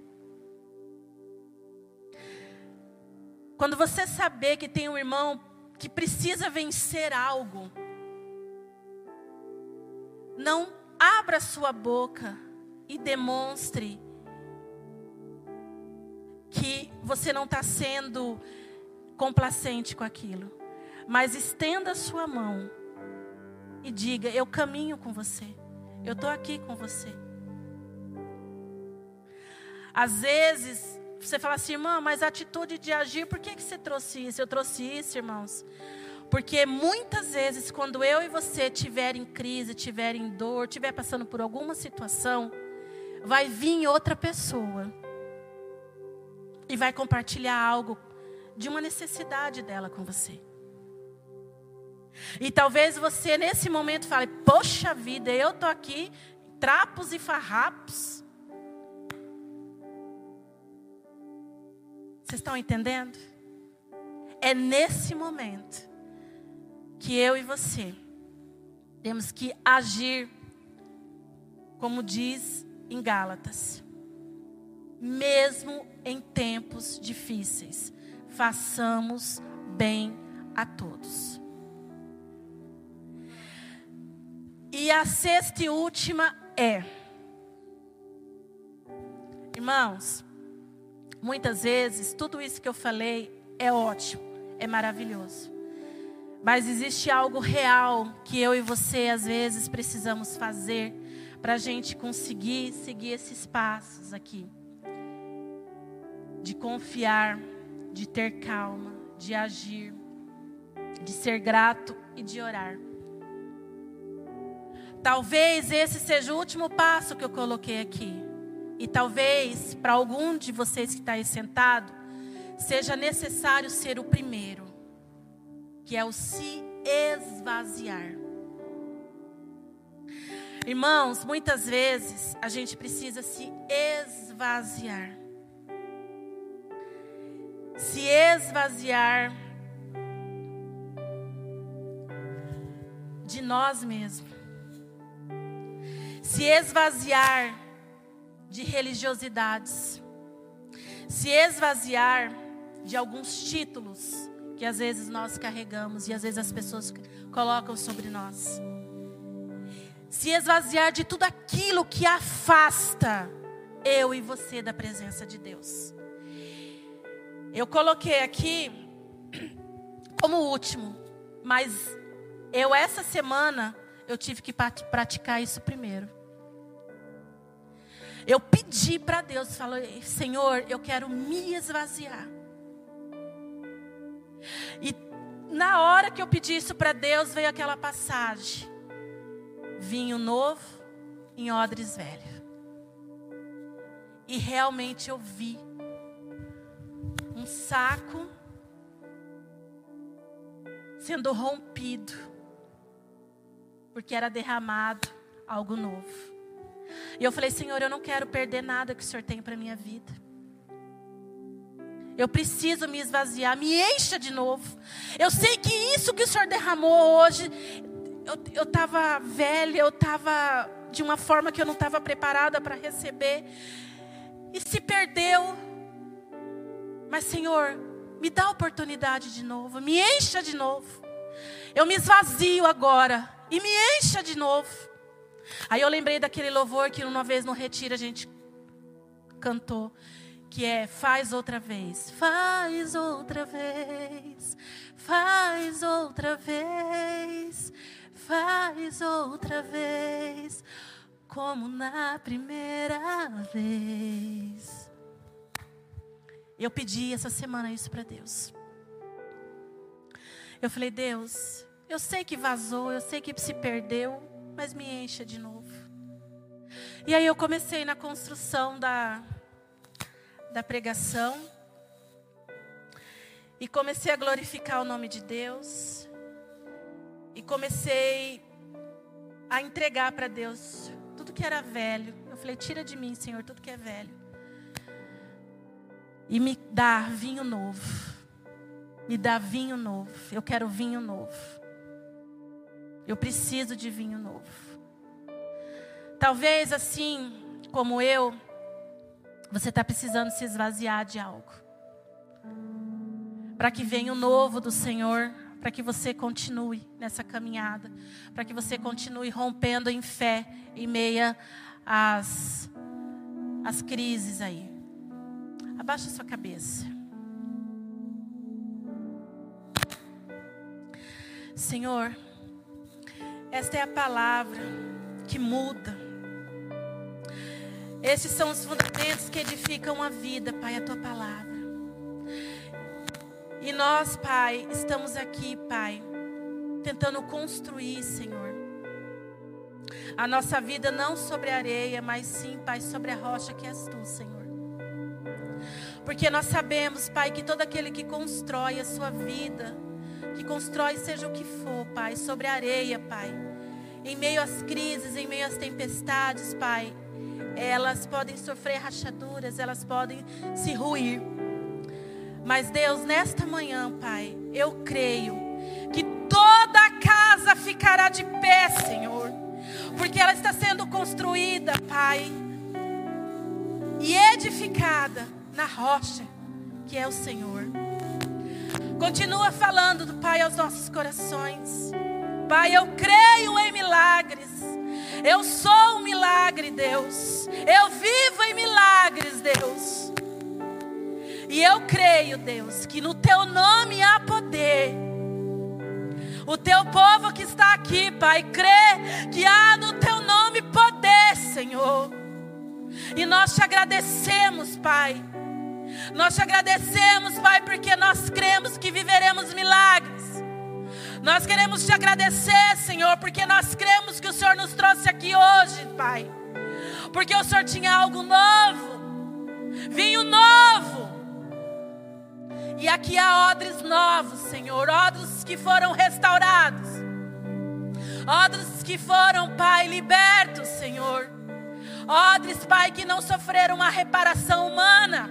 Quando 3.57 3.75
você 3.75 4.05
saber 4.05 4.57
que 4.57 4.69
tem 4.69 4.87
um 4.87 4.95
irmão 4.95 5.41
que 5.79 5.89
precisa 5.89 6.47
vencer 6.47 7.11
algo, 7.11 7.71
não 10.37 10.71
abra 10.99 11.39
sua 11.39 11.71
boca 11.71 12.37
e 12.87 12.99
demonstre 12.99 13.99
que 16.51 16.93
você 17.01 17.33
não 17.33 17.45
está 17.45 17.63
sendo 17.63 18.39
complacente 19.17 19.95
com 19.95 20.03
aquilo. 20.03 20.58
Mas 21.09 21.33
estenda 21.33 21.89
a 21.93 21.95
sua 21.95 22.27
mão 22.27 22.69
e 23.83 23.89
diga: 23.89 24.29
Eu 24.29 24.45
caminho 24.45 24.95
com 24.95 25.11
você. 25.11 25.47
Eu 26.05 26.13
estou 26.13 26.29
aqui 26.29 26.59
com 26.59 26.75
você. 26.75 27.09
Às 29.91 30.21
vezes, 30.21 31.01
você 31.19 31.39
fala 31.39 31.55
assim, 31.55 31.73
irmã, 31.73 31.99
mas 31.99 32.21
a 32.21 32.27
atitude 32.27 32.77
de 32.77 32.93
agir, 32.93 33.25
por 33.25 33.39
que, 33.39 33.55
que 33.55 33.61
você 33.61 33.75
trouxe 33.75 34.27
isso? 34.27 34.39
Eu 34.39 34.45
trouxe 34.45 34.83
isso, 34.83 35.17
irmãos, 35.17 35.65
porque 36.29 36.63
muitas 36.63 37.33
vezes, 37.33 37.71
quando 37.71 38.03
eu 38.03 38.21
e 38.21 38.27
você 38.27 38.69
tiver 38.69 39.15
em 39.15 39.25
crise, 39.25 39.73
tiver 39.73 40.13
em 40.13 40.29
dor, 40.29 40.67
tiver 40.67 40.91
passando 40.91 41.25
por 41.25 41.41
alguma 41.41 41.73
situação, 41.73 42.51
vai 43.23 43.49
vir 43.49 43.87
outra 43.87 44.15
pessoa 44.15 44.93
e 46.69 46.77
vai 46.77 46.93
compartilhar 46.93 47.59
algo 47.59 47.97
de 48.55 48.69
uma 48.69 48.79
necessidade 48.79 49.63
dela 49.63 49.89
com 49.89 50.03
você. 50.03 50.39
E 52.39 52.51
talvez 52.51 52.97
você 52.97 53.37
nesse 53.37 53.69
momento 53.69 54.07
fale: 54.07 54.27
Poxa 54.27 54.93
vida, 54.93 55.31
eu 55.31 55.53
tô 55.53 55.65
aqui, 55.65 56.11
trapos 56.59 57.13
e 57.13 57.19
farrapos. 57.19 58.23
Vocês 62.23 62.39
estão 62.39 62.55
entendendo? 62.55 63.17
É 64.41 64.53
nesse 64.53 65.15
momento 65.15 65.89
que 66.99 67.17
eu 67.17 67.35
e 67.35 67.43
você 67.43 67.95
temos 69.01 69.31
que 69.31 69.53
agir, 69.63 70.29
como 71.79 72.03
diz 72.03 72.65
em 72.89 73.01
Gálatas, 73.01 73.83
mesmo 74.99 75.87
em 76.03 76.19
tempos 76.19 76.99
difíceis, 76.99 77.93
façamos 78.27 79.41
bem 79.77 80.13
a 80.55 80.65
todos. 80.65 81.41
E 84.71 84.91
a 84.91 85.03
sexta 85.03 85.63
e 85.63 85.69
última 85.69 86.35
é, 86.55 86.83
irmãos, 89.55 90.23
muitas 91.21 91.63
vezes 91.63 92.13
tudo 92.13 92.39
isso 92.39 92.61
que 92.61 92.69
eu 92.69 92.73
falei 92.73 93.43
é 93.57 93.73
ótimo, 93.73 94.21
é 94.59 94.67
maravilhoso. 94.67 95.51
Mas 96.43 96.67
existe 96.67 97.09
algo 97.09 97.39
real 97.39 98.13
que 98.23 98.39
eu 98.39 98.53
e 98.53 98.61
você 98.61 99.09
às 99.09 99.25
vezes 99.25 99.67
precisamos 99.67 100.37
fazer 100.37 100.93
para 101.41 101.53
a 101.53 101.57
gente 101.57 101.95
conseguir 101.95 102.71
seguir 102.71 103.13
esses 103.13 103.45
passos 103.47 104.13
aqui. 104.13 104.47
De 106.43 106.53
confiar, 106.53 107.39
de 107.91 108.07
ter 108.07 108.39
calma, 108.39 108.93
de 109.17 109.33
agir, 109.33 109.93
de 111.03 111.11
ser 111.11 111.39
grato 111.39 111.95
e 112.15 112.21
de 112.21 112.39
orar. 112.39 112.77
Talvez 115.01 115.71
esse 115.71 115.99
seja 115.99 116.33
o 116.33 116.37
último 116.37 116.69
passo 116.69 117.15
que 117.15 117.23
eu 117.23 117.29
coloquei 117.29 117.81
aqui. 117.81 118.13
E 118.77 118.87
talvez 118.87 119.73
para 119.75 119.93
algum 119.93 120.37
de 120.37 120.51
vocês 120.51 120.93
que 120.93 121.01
está 121.01 121.13
aí 121.13 121.25
sentado, 121.25 121.91
seja 122.57 122.95
necessário 122.95 123.69
ser 123.69 123.99
o 123.99 124.03
primeiro 124.03 124.69
que 125.89 125.97
é 125.97 126.05
o 126.05 126.11
se 126.11 126.63
esvaziar. 126.85 128.13
Irmãos, 130.67 131.25
muitas 131.25 131.67
vezes 131.67 132.37
a 132.39 132.47
gente 132.47 132.77
precisa 132.77 133.23
se 133.23 133.51
esvaziar. 133.67 135.17
Se 137.75 138.01
esvaziar 138.01 139.33
de 143.25 143.41
nós 143.41 143.83
mesmos. 143.83 144.38
Se 146.29 146.43
esvaziar 146.43 147.59
de 148.51 148.61
religiosidades. 148.61 149.99
Se 151.07 151.27
esvaziar 151.27 152.31
de 152.85 152.95
alguns 152.95 153.45
títulos 153.45 154.29
que 154.55 154.63
às 154.63 154.77
vezes 154.77 155.09
nós 155.09 155.39
carregamos 155.39 156.07
e 156.07 156.13
às 156.13 156.21
vezes 156.21 156.37
as 156.37 156.51
pessoas 156.51 156.93
colocam 157.33 157.75
sobre 157.75 158.09
nós. 158.09 158.61
Se 160.07 160.29
esvaziar 160.29 160.91
de 160.91 161.03
tudo 161.03 161.23
aquilo 161.23 161.83
que 161.83 162.05
afasta 162.05 163.27
eu 163.83 164.13
e 164.13 164.21
você 164.21 164.61
da 164.61 164.71
presença 164.71 165.25
de 165.25 165.39
Deus. 165.39 165.95
Eu 167.51 167.65
coloquei 167.65 168.21
aqui 168.21 168.71
como 170.21 170.37
último, 170.37 170.95
mas 171.43 171.73
eu 172.53 172.75
essa 172.75 173.01
semana 173.01 173.75
eu 174.07 174.15
tive 174.15 174.43
que 174.43 174.53
praticar 174.53 175.41
isso 175.41 175.59
primeiro. 175.61 176.18
Eu 178.27 178.39
pedi 178.39 178.99
para 178.99 179.21
Deus, 179.21 179.55
falei, 179.55 180.01
Senhor, 180.01 180.65
eu 180.69 180.79
quero 180.79 181.09
me 181.09 181.55
esvaziar. 181.55 182.27
E 184.81 184.95
na 185.51 185.81
hora 185.81 186.11
que 186.11 186.21
eu 186.21 186.27
pedi 186.27 186.55
isso 186.55 186.75
para 186.75 186.93
Deus, 186.93 187.33
veio 187.33 187.49
aquela 187.49 187.75
passagem: 187.75 188.69
vinho 189.79 190.17
novo 190.17 190.61
em 191.35 191.51
odres 191.51 191.97
velho. 191.97 192.39
E 194.27 194.37
realmente 194.37 195.09
eu 195.09 195.17
vi 195.17 195.57
um 197.35 197.45
saco 197.45 198.29
sendo 200.99 201.33
rompido, 201.33 202.13
porque 203.93 204.13
era 204.13 204.29
derramado 204.29 205.07
algo 205.47 205.75
novo. 205.75 206.38
E 207.19 207.23
eu 207.23 207.31
falei, 207.31 207.51
Senhor, 207.51 207.81
eu 207.81 207.89
não 207.89 207.99
quero 207.99 208.27
perder 208.27 208.61
nada 208.61 208.95
que 208.95 209.03
o 209.03 209.05
Senhor 209.05 209.23
tem 209.23 209.41
para 209.41 209.55
minha 209.55 209.75
vida. 209.75 210.11
Eu 212.17 212.27
preciso 212.27 212.87
me 212.87 212.99
esvaziar, 212.99 213.57
me 213.57 213.73
encha 213.73 214.19
de 214.19 214.31
novo. 214.31 214.77
Eu 215.17 215.31
sei 215.31 215.57
que 215.57 215.73
isso 215.95 216.13
que 216.13 216.23
o 216.23 216.27
Senhor 216.27 216.47
derramou 216.47 217.21
hoje, 217.21 217.49
eu 218.53 218.63
estava 218.63 219.19
velha, 219.19 219.79
eu 219.79 219.87
estava 219.87 220.69
de 220.91 221.01
uma 221.01 221.15
forma 221.15 221.51
que 221.51 221.61
eu 221.61 221.65
não 221.65 221.73
estava 221.73 222.01
preparada 222.01 222.59
para 222.59 222.75
receber 222.75 223.45
e 224.53 224.59
se 224.59 224.81
perdeu. 224.81 225.55
Mas, 227.09 227.23
Senhor, 227.23 227.77
me 228.19 228.29
dá 228.29 228.45
a 228.45 228.51
oportunidade 228.51 229.33
de 229.33 229.43
novo, 229.43 229.79
me 229.79 229.99
encha 229.99 230.43
de 230.43 230.55
novo. 230.55 231.01
Eu 231.73 231.85
me 231.85 231.95
esvazio 231.95 232.65
agora 232.65 233.29
e 233.49 233.59
me 233.61 233.69
encha 233.97 234.21
de 234.21 234.37
novo. 234.37 234.88
Aí 235.69 235.81
eu 235.81 235.89
lembrei 235.89 236.19
daquele 236.19 236.49
louvor 236.49 236.89
que 236.89 237.03
uma 237.03 237.23
vez 237.23 237.45
no 237.45 237.51
retiro 237.51 237.93
a 237.93 237.97
gente 237.97 238.29
cantou, 239.39 239.91
que 240.49 240.65
é 240.65 240.87
faz 240.87 241.31
outra 241.31 241.59
vez, 241.59 242.11
faz 242.11 242.95
outra 242.95 243.45
vez, 243.45 244.57
faz 244.95 245.83
outra 245.83 246.35
vez, 246.35 247.71
faz 248.13 249.01
outra 249.01 249.61
vez 249.61 250.63
como 251.27 251.67
na 251.67 252.19
primeira 252.19 253.29
vez. 253.53 254.89
Eu 256.57 256.69
pedi 256.69 257.13
essa 257.13 257.29
semana 257.29 257.71
isso 257.71 257.89
para 257.89 258.03
Deus. 258.03 258.53
Eu 260.61 260.69
falei, 260.69 260.91
Deus, 260.91 261.65
eu 261.87 261.97
sei 261.97 262.25
que 262.25 262.35
vazou, 262.35 262.91
eu 262.91 262.99
sei 262.99 263.21
que 263.21 263.33
se 263.39 263.53
perdeu, 263.53 264.21
mas 264.59 264.73
me 264.73 264.83
encha 264.83 265.25
de 265.25 265.39
novo. 265.39 265.71
E 267.07 267.15
aí 267.15 267.25
eu 267.25 267.33
comecei 267.33 267.85
na 267.85 267.95
construção 267.95 268.77
da, 268.77 269.23
da 270.51 270.61
pregação. 270.61 271.39
E 273.57 273.69
comecei 273.69 274.11
a 274.11 274.17
glorificar 274.17 274.81
o 274.81 274.83
nome 274.83 275.07
de 275.07 275.23
Deus. 275.23 276.09
E 277.33 277.41
comecei 277.41 278.43
a 279.49 279.61
entregar 279.61 280.11
para 280.11 280.27
Deus 280.27 280.91
tudo 281.15 281.31
que 281.31 281.45
era 281.45 281.61
velho. 281.61 282.13
Eu 282.29 282.35
falei: 282.35 282.57
tira 282.57 282.83
de 282.83 282.97
mim, 282.97 283.15
Senhor, 283.15 283.41
tudo 283.45 283.61
que 283.61 283.71
é 283.71 283.77
velho. 283.77 284.13
E 286.27 286.37
me 286.37 286.59
dá 286.69 287.03
vinho 287.03 287.45
novo. 287.45 288.13
Me 289.07 289.17
dá 289.17 289.37
vinho 289.37 289.77
novo. 289.77 290.11
Eu 290.33 290.41
quero 290.41 290.67
vinho 290.67 290.99
novo. 290.99 291.59
Eu 293.09 293.17
preciso 293.17 293.75
de 293.75 293.89
vinho 293.89 294.19
novo. 294.19 294.45
Talvez 296.19 296.71
assim 296.71 297.33
como 297.71 297.99
eu, 297.99 298.31
você 299.51 299.69
está 299.69 299.83
precisando 299.83 300.29
se 300.29 300.45
esvaziar 300.45 301.03
de 301.05 301.17
algo. 301.17 301.51
Para 303.57 303.71
que 303.71 303.83
venha 303.83 304.13
o 304.13 304.15
novo 304.15 304.61
do 304.61 304.69
Senhor 304.69 305.33
para 305.59 305.71
que 305.71 305.81
você 305.81 306.13
continue 306.13 306.87
nessa 306.99 307.23
caminhada, 307.23 307.91
para 308.33 308.45
que 308.45 308.53
você 308.53 308.77
continue 308.77 309.29
rompendo 309.29 309.89
em 309.89 310.03
fé 310.03 310.47
em 310.75 310.85
meia 310.85 311.35
às, 311.83 312.69
às 313.65 313.81
crises 313.81 314.39
aí. 314.39 314.69
Abaixa 315.79 316.11
sua 316.11 316.23
cabeça. 316.23 316.85
Senhor, 321.55 322.15
esta 323.51 323.77
é 323.77 323.81
a 323.81 323.87
palavra 323.87 324.61
que 325.27 325.39
muda. 325.39 325.97
Esses 328.01 328.31
são 328.31 328.51
os 328.51 328.63
fundamentos 328.63 329.29
que 329.29 329.39
edificam 329.39 330.01
a 330.01 330.09
vida, 330.09 330.53
Pai, 330.53 330.77
a 330.77 330.81
tua 330.81 330.95
palavra. 330.95 331.49
E 333.61 333.73
nós, 333.73 334.15
Pai, 334.15 334.67
estamos 334.71 335.15
aqui, 335.15 335.57
Pai, 335.67 336.01
tentando 336.83 337.21
construir, 337.23 338.01
Senhor, 338.03 338.49
a 340.15 340.27
nossa 340.27 340.61
vida 340.61 340.91
não 340.91 341.17
sobre 341.17 341.49
a 341.49 341.57
areia, 341.57 342.01
mas 342.01 342.25
sim, 342.25 342.57
Pai, 342.65 342.79
sobre 342.79 343.11
a 343.11 343.15
rocha 343.15 343.53
que 343.53 343.67
és 343.67 343.85
tu, 343.87 344.05
Senhor. 344.05 344.39
Porque 346.05 346.29
nós 346.29 346.45
sabemos, 346.45 347.09
Pai, 347.09 347.31
que 347.31 347.43
todo 347.43 347.61
aquele 347.61 347.91
que 347.91 348.03
constrói 348.03 348.79
a 348.79 348.85
sua 348.85 349.09
vida, 349.09 349.75
que 350.39 350.45
constrói 350.45 350.97
seja 350.97 351.27
o 351.27 351.31
que 351.33 351.43
for, 351.43 351.85
Pai, 351.93 352.15
sobre 352.15 352.47
a 352.47 352.53
areia, 352.53 352.97
Pai, 352.97 353.29
em 354.05 354.15
meio 354.15 354.41
às 354.41 354.61
crises, 354.61 355.17
em 355.17 355.27
meio 355.27 355.45
às 355.45 355.57
tempestades, 355.57 356.53
Pai, 356.53 356.93
elas 357.57 358.05
podem 358.05 358.37
sofrer 358.37 358.77
rachaduras, 358.77 359.59
elas 359.59 359.83
podem 359.83 360.23
se 360.55 360.73
ruir. 360.73 361.21
Mas 362.45 362.69
Deus, 362.69 363.03
nesta 363.03 363.45
manhã, 363.45 363.91
Pai, 363.99 364.37
eu 364.53 364.81
creio 364.85 365.35
que 365.91 366.03
toda 366.29 366.79
a 366.85 366.91
casa 366.99 367.53
ficará 367.57 368.07
de 368.07 368.23
pé, 368.23 368.69
Senhor, 368.69 369.29
porque 369.97 370.21
ela 370.21 370.31
está 370.31 370.53
sendo 370.53 370.87
construída, 370.87 371.73
Pai, 371.81 372.31
e 373.99 374.15
edificada 374.15 375.27
na 375.53 375.65
rocha 375.65 376.23
que 376.87 376.97
é 376.97 377.05
o 377.05 377.11
Senhor. 377.11 377.78
Continua 378.99 379.49
falando 379.49 380.05
do 380.05 380.15
Pai 380.15 380.41
aos 380.41 380.57
nossos 380.57 380.89
corações. 380.89 381.91
Pai, 382.49 382.75
eu 382.75 382.85
creio 382.97 383.57
em 383.57 383.71
milagres. 383.71 384.49
Eu 385.23 385.41
sou 385.43 385.97
um 385.97 386.03
milagre, 386.03 386.69
Deus. 386.69 387.47
Eu 387.47 387.89
vivo 387.89 388.43
em 388.43 388.53
milagres, 388.53 389.41
Deus. 389.41 390.11
E 391.47 391.63
eu 391.63 391.81
creio, 391.81 392.37
Deus, 392.37 392.85
que 392.85 392.99
no 392.99 393.13
teu 393.13 393.45
nome 393.45 394.03
há 394.03 394.19
poder. 394.19 394.93
O 396.45 396.57
teu 396.57 396.83
povo 396.85 397.31
que 397.31 397.43
está 397.43 397.73
aqui, 397.73 398.11
Pai, 398.11 398.43
crê 398.43 399.29
que 399.31 399.45
há 399.45 399.77
no 399.77 399.93
teu 399.93 400.21
nome 400.21 400.61
poder, 400.61 401.37
Senhor. 401.53 402.11
E 403.15 403.25
nós 403.25 403.55
te 403.55 403.63
agradecemos, 403.63 404.75
Pai. 404.77 405.23
Nós 406.13 406.35
te 406.35 406.41
agradecemos, 406.41 407.37
Pai, 407.39 407.61
porque 407.61 407.95
nós 407.95 408.29
cremos 408.29 408.77
que 408.77 408.91
viveremos 408.91 409.53
milagres. 409.53 410.43
Nós 411.21 411.45
queremos 411.45 411.85
te 411.85 411.91
agradecer, 411.91 412.77
Senhor, 412.77 413.17
porque 413.17 413.45
nós 413.45 413.75
cremos 413.75 414.19
que 414.19 414.27
o 414.27 414.33
Senhor 414.33 414.55
nos 414.55 414.73
trouxe 414.73 415.09
aqui 415.09 415.35
hoje, 415.35 415.85
Pai. 415.97 416.29
Porque 417.11 417.35
o 417.35 417.43
Senhor 417.43 417.63
tinha 417.63 417.93
algo 417.93 418.23
novo, 418.23 418.99
vinho 419.89 420.23
novo 420.23 421.19
e 422.79 422.87
aqui 422.87 423.17
há 423.17 423.51
odres 423.51 423.81
novos, 423.81 424.39
Senhor, 424.39 424.89
odres 424.89 425.43
que 425.43 425.57
foram 425.57 425.91
restaurados, 425.91 426.87
odres 428.25 428.81
que 428.81 428.97
foram, 428.97 429.53
Pai, 429.57 429.85
libertos, 429.85 430.65
Senhor, 430.65 431.29
odres, 432.07 432.65
Pai, 432.65 432.89
que 432.91 433.03
não 433.03 433.19
sofreram 433.19 433.75
uma 433.75 433.89
reparação 433.89 434.69
humana, 434.69 435.29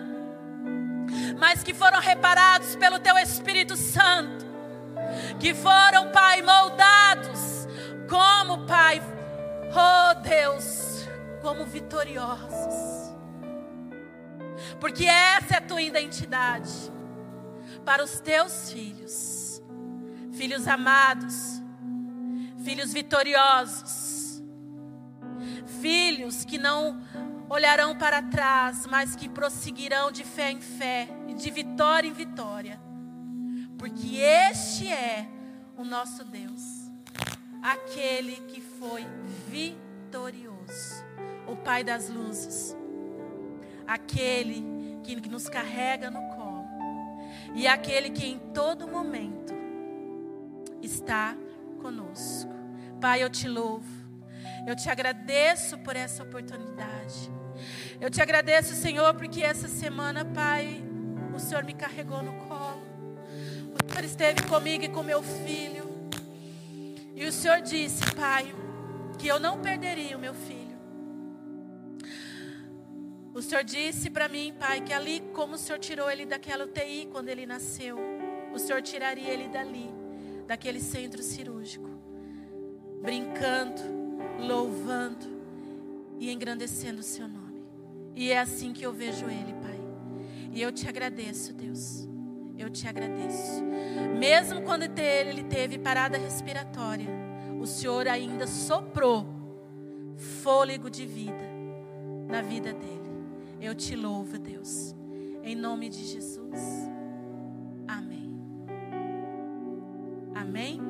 mas 1.38 1.62
que 1.62 1.72
foram 1.72 2.00
reparados 2.00 2.74
pelo 2.76 2.98
Teu 2.98 3.16
Espírito 3.16 3.76
Santo, 3.76 4.44
que 5.38 5.54
foram, 5.54 6.10
Pai, 6.10 6.42
moldados 6.42 7.66
como, 8.08 8.66
Pai, 8.66 9.00
oh 9.72 10.14
Deus, 10.20 11.06
como 11.40 11.64
vitoriosos. 11.64 13.14
Porque 14.80 15.04
essa 15.04 15.54
é 15.54 15.58
a 15.58 15.60
tua 15.60 15.82
identidade 15.82 16.72
para 17.84 18.02
os 18.02 18.20
teus 18.20 18.72
filhos, 18.72 19.62
filhos 20.32 20.66
amados, 20.66 21.62
filhos 22.64 22.92
vitoriosos, 22.92 24.42
filhos 25.80 26.44
que 26.44 26.58
não 26.58 27.00
olharão 27.48 27.96
para 27.96 28.22
trás, 28.22 28.86
mas 28.86 29.16
que 29.16 29.28
prosseguirão 29.28 30.10
de 30.10 30.24
fé 30.24 30.50
em 30.50 30.60
fé 30.60 31.08
e 31.26 31.34
de 31.34 31.50
vitória 31.50 32.08
em 32.08 32.12
vitória, 32.12 32.80
porque 33.78 34.16
este 34.16 34.88
é 34.88 35.28
o 35.76 35.84
nosso 35.84 36.24
Deus, 36.24 36.90
aquele 37.62 38.36
que 38.48 38.60
foi 38.60 39.06
vitorioso, 39.48 41.04
o 41.46 41.56
Pai 41.56 41.82
das 41.82 42.08
luzes, 42.08 42.76
aquele 43.86 44.64
que 45.02 45.28
nos 45.28 45.48
carrega 45.48 46.10
no 46.10 46.20
colo 46.36 46.68
e 47.54 47.66
aquele 47.66 48.10
que 48.10 48.26
em 48.26 48.38
todo 48.52 48.86
momento 48.86 49.54
está 50.82 51.34
conosco. 51.80 52.52
Pai, 53.00 53.22
eu 53.22 53.30
te 53.30 53.48
louvo. 53.48 53.86
Eu 54.66 54.76
te 54.76 54.90
agradeço 54.90 55.78
por 55.78 55.96
essa 55.96 56.22
oportunidade. 56.22 57.30
Eu 58.00 58.10
te 58.10 58.20
agradeço, 58.20 58.74
Senhor, 58.74 59.14
porque 59.14 59.42
essa 59.42 59.68
semana, 59.68 60.24
Pai, 60.24 60.82
o 61.34 61.38
Senhor 61.38 61.64
me 61.64 61.74
carregou 61.74 62.22
no 62.22 62.32
colo. 62.46 62.82
O 63.74 63.92
Senhor 63.92 64.04
esteve 64.04 64.42
comigo 64.42 64.84
e 64.84 64.88
com 64.88 65.02
meu 65.02 65.22
filho. 65.22 65.88
E 67.14 67.24
o 67.26 67.32
Senhor 67.32 67.60
disse, 67.60 68.02
Pai, 68.14 68.54
que 69.18 69.26
eu 69.26 69.40
não 69.40 69.60
perderia 69.60 70.16
o 70.16 70.20
meu 70.20 70.34
filho. 70.34 70.78
O 73.34 73.42
Senhor 73.42 73.62
disse 73.62 74.10
para 74.10 74.28
mim, 74.28 74.54
Pai, 74.58 74.80
que 74.80 74.92
ali, 74.92 75.20
como 75.32 75.54
o 75.54 75.58
Senhor 75.58 75.78
tirou 75.78 76.10
ele 76.10 76.26
daquela 76.26 76.64
UTI 76.64 77.08
quando 77.10 77.28
ele 77.28 77.46
nasceu, 77.46 77.98
o 78.52 78.58
Senhor 78.58 78.82
tiraria 78.82 79.30
ele 79.30 79.48
dali, 79.48 79.88
daquele 80.46 80.80
centro 80.80 81.22
cirúrgico, 81.22 81.88
brincando, 83.00 83.80
louvando 84.40 85.26
e 86.18 86.32
engrandecendo 86.32 87.00
o 87.00 87.04
Seu 87.04 87.28
nome. 87.28 87.47
E 88.18 88.32
é 88.32 88.40
assim 88.40 88.72
que 88.72 88.84
eu 88.84 88.92
vejo 88.92 89.26
Ele, 89.26 89.52
Pai. 89.62 89.78
E 90.52 90.60
eu 90.60 90.72
te 90.72 90.88
agradeço, 90.88 91.52
Deus. 91.52 92.08
Eu 92.58 92.68
te 92.68 92.88
agradeço. 92.88 93.62
Mesmo 94.18 94.62
quando 94.62 94.82
ele 94.98 95.44
teve 95.44 95.78
parada 95.78 96.18
respiratória, 96.18 97.06
o 97.60 97.64
Senhor 97.64 98.08
ainda 98.08 98.44
soprou 98.48 99.24
fôlego 100.16 100.90
de 100.90 101.06
vida 101.06 101.48
na 102.26 102.42
vida 102.42 102.72
dele. 102.72 103.08
Eu 103.60 103.72
te 103.72 103.94
louvo, 103.94 104.36
Deus. 104.36 104.96
Em 105.44 105.54
nome 105.54 105.88
de 105.88 106.04
Jesus. 106.04 106.90
Amém. 107.86 108.32
Amém. 110.34 110.87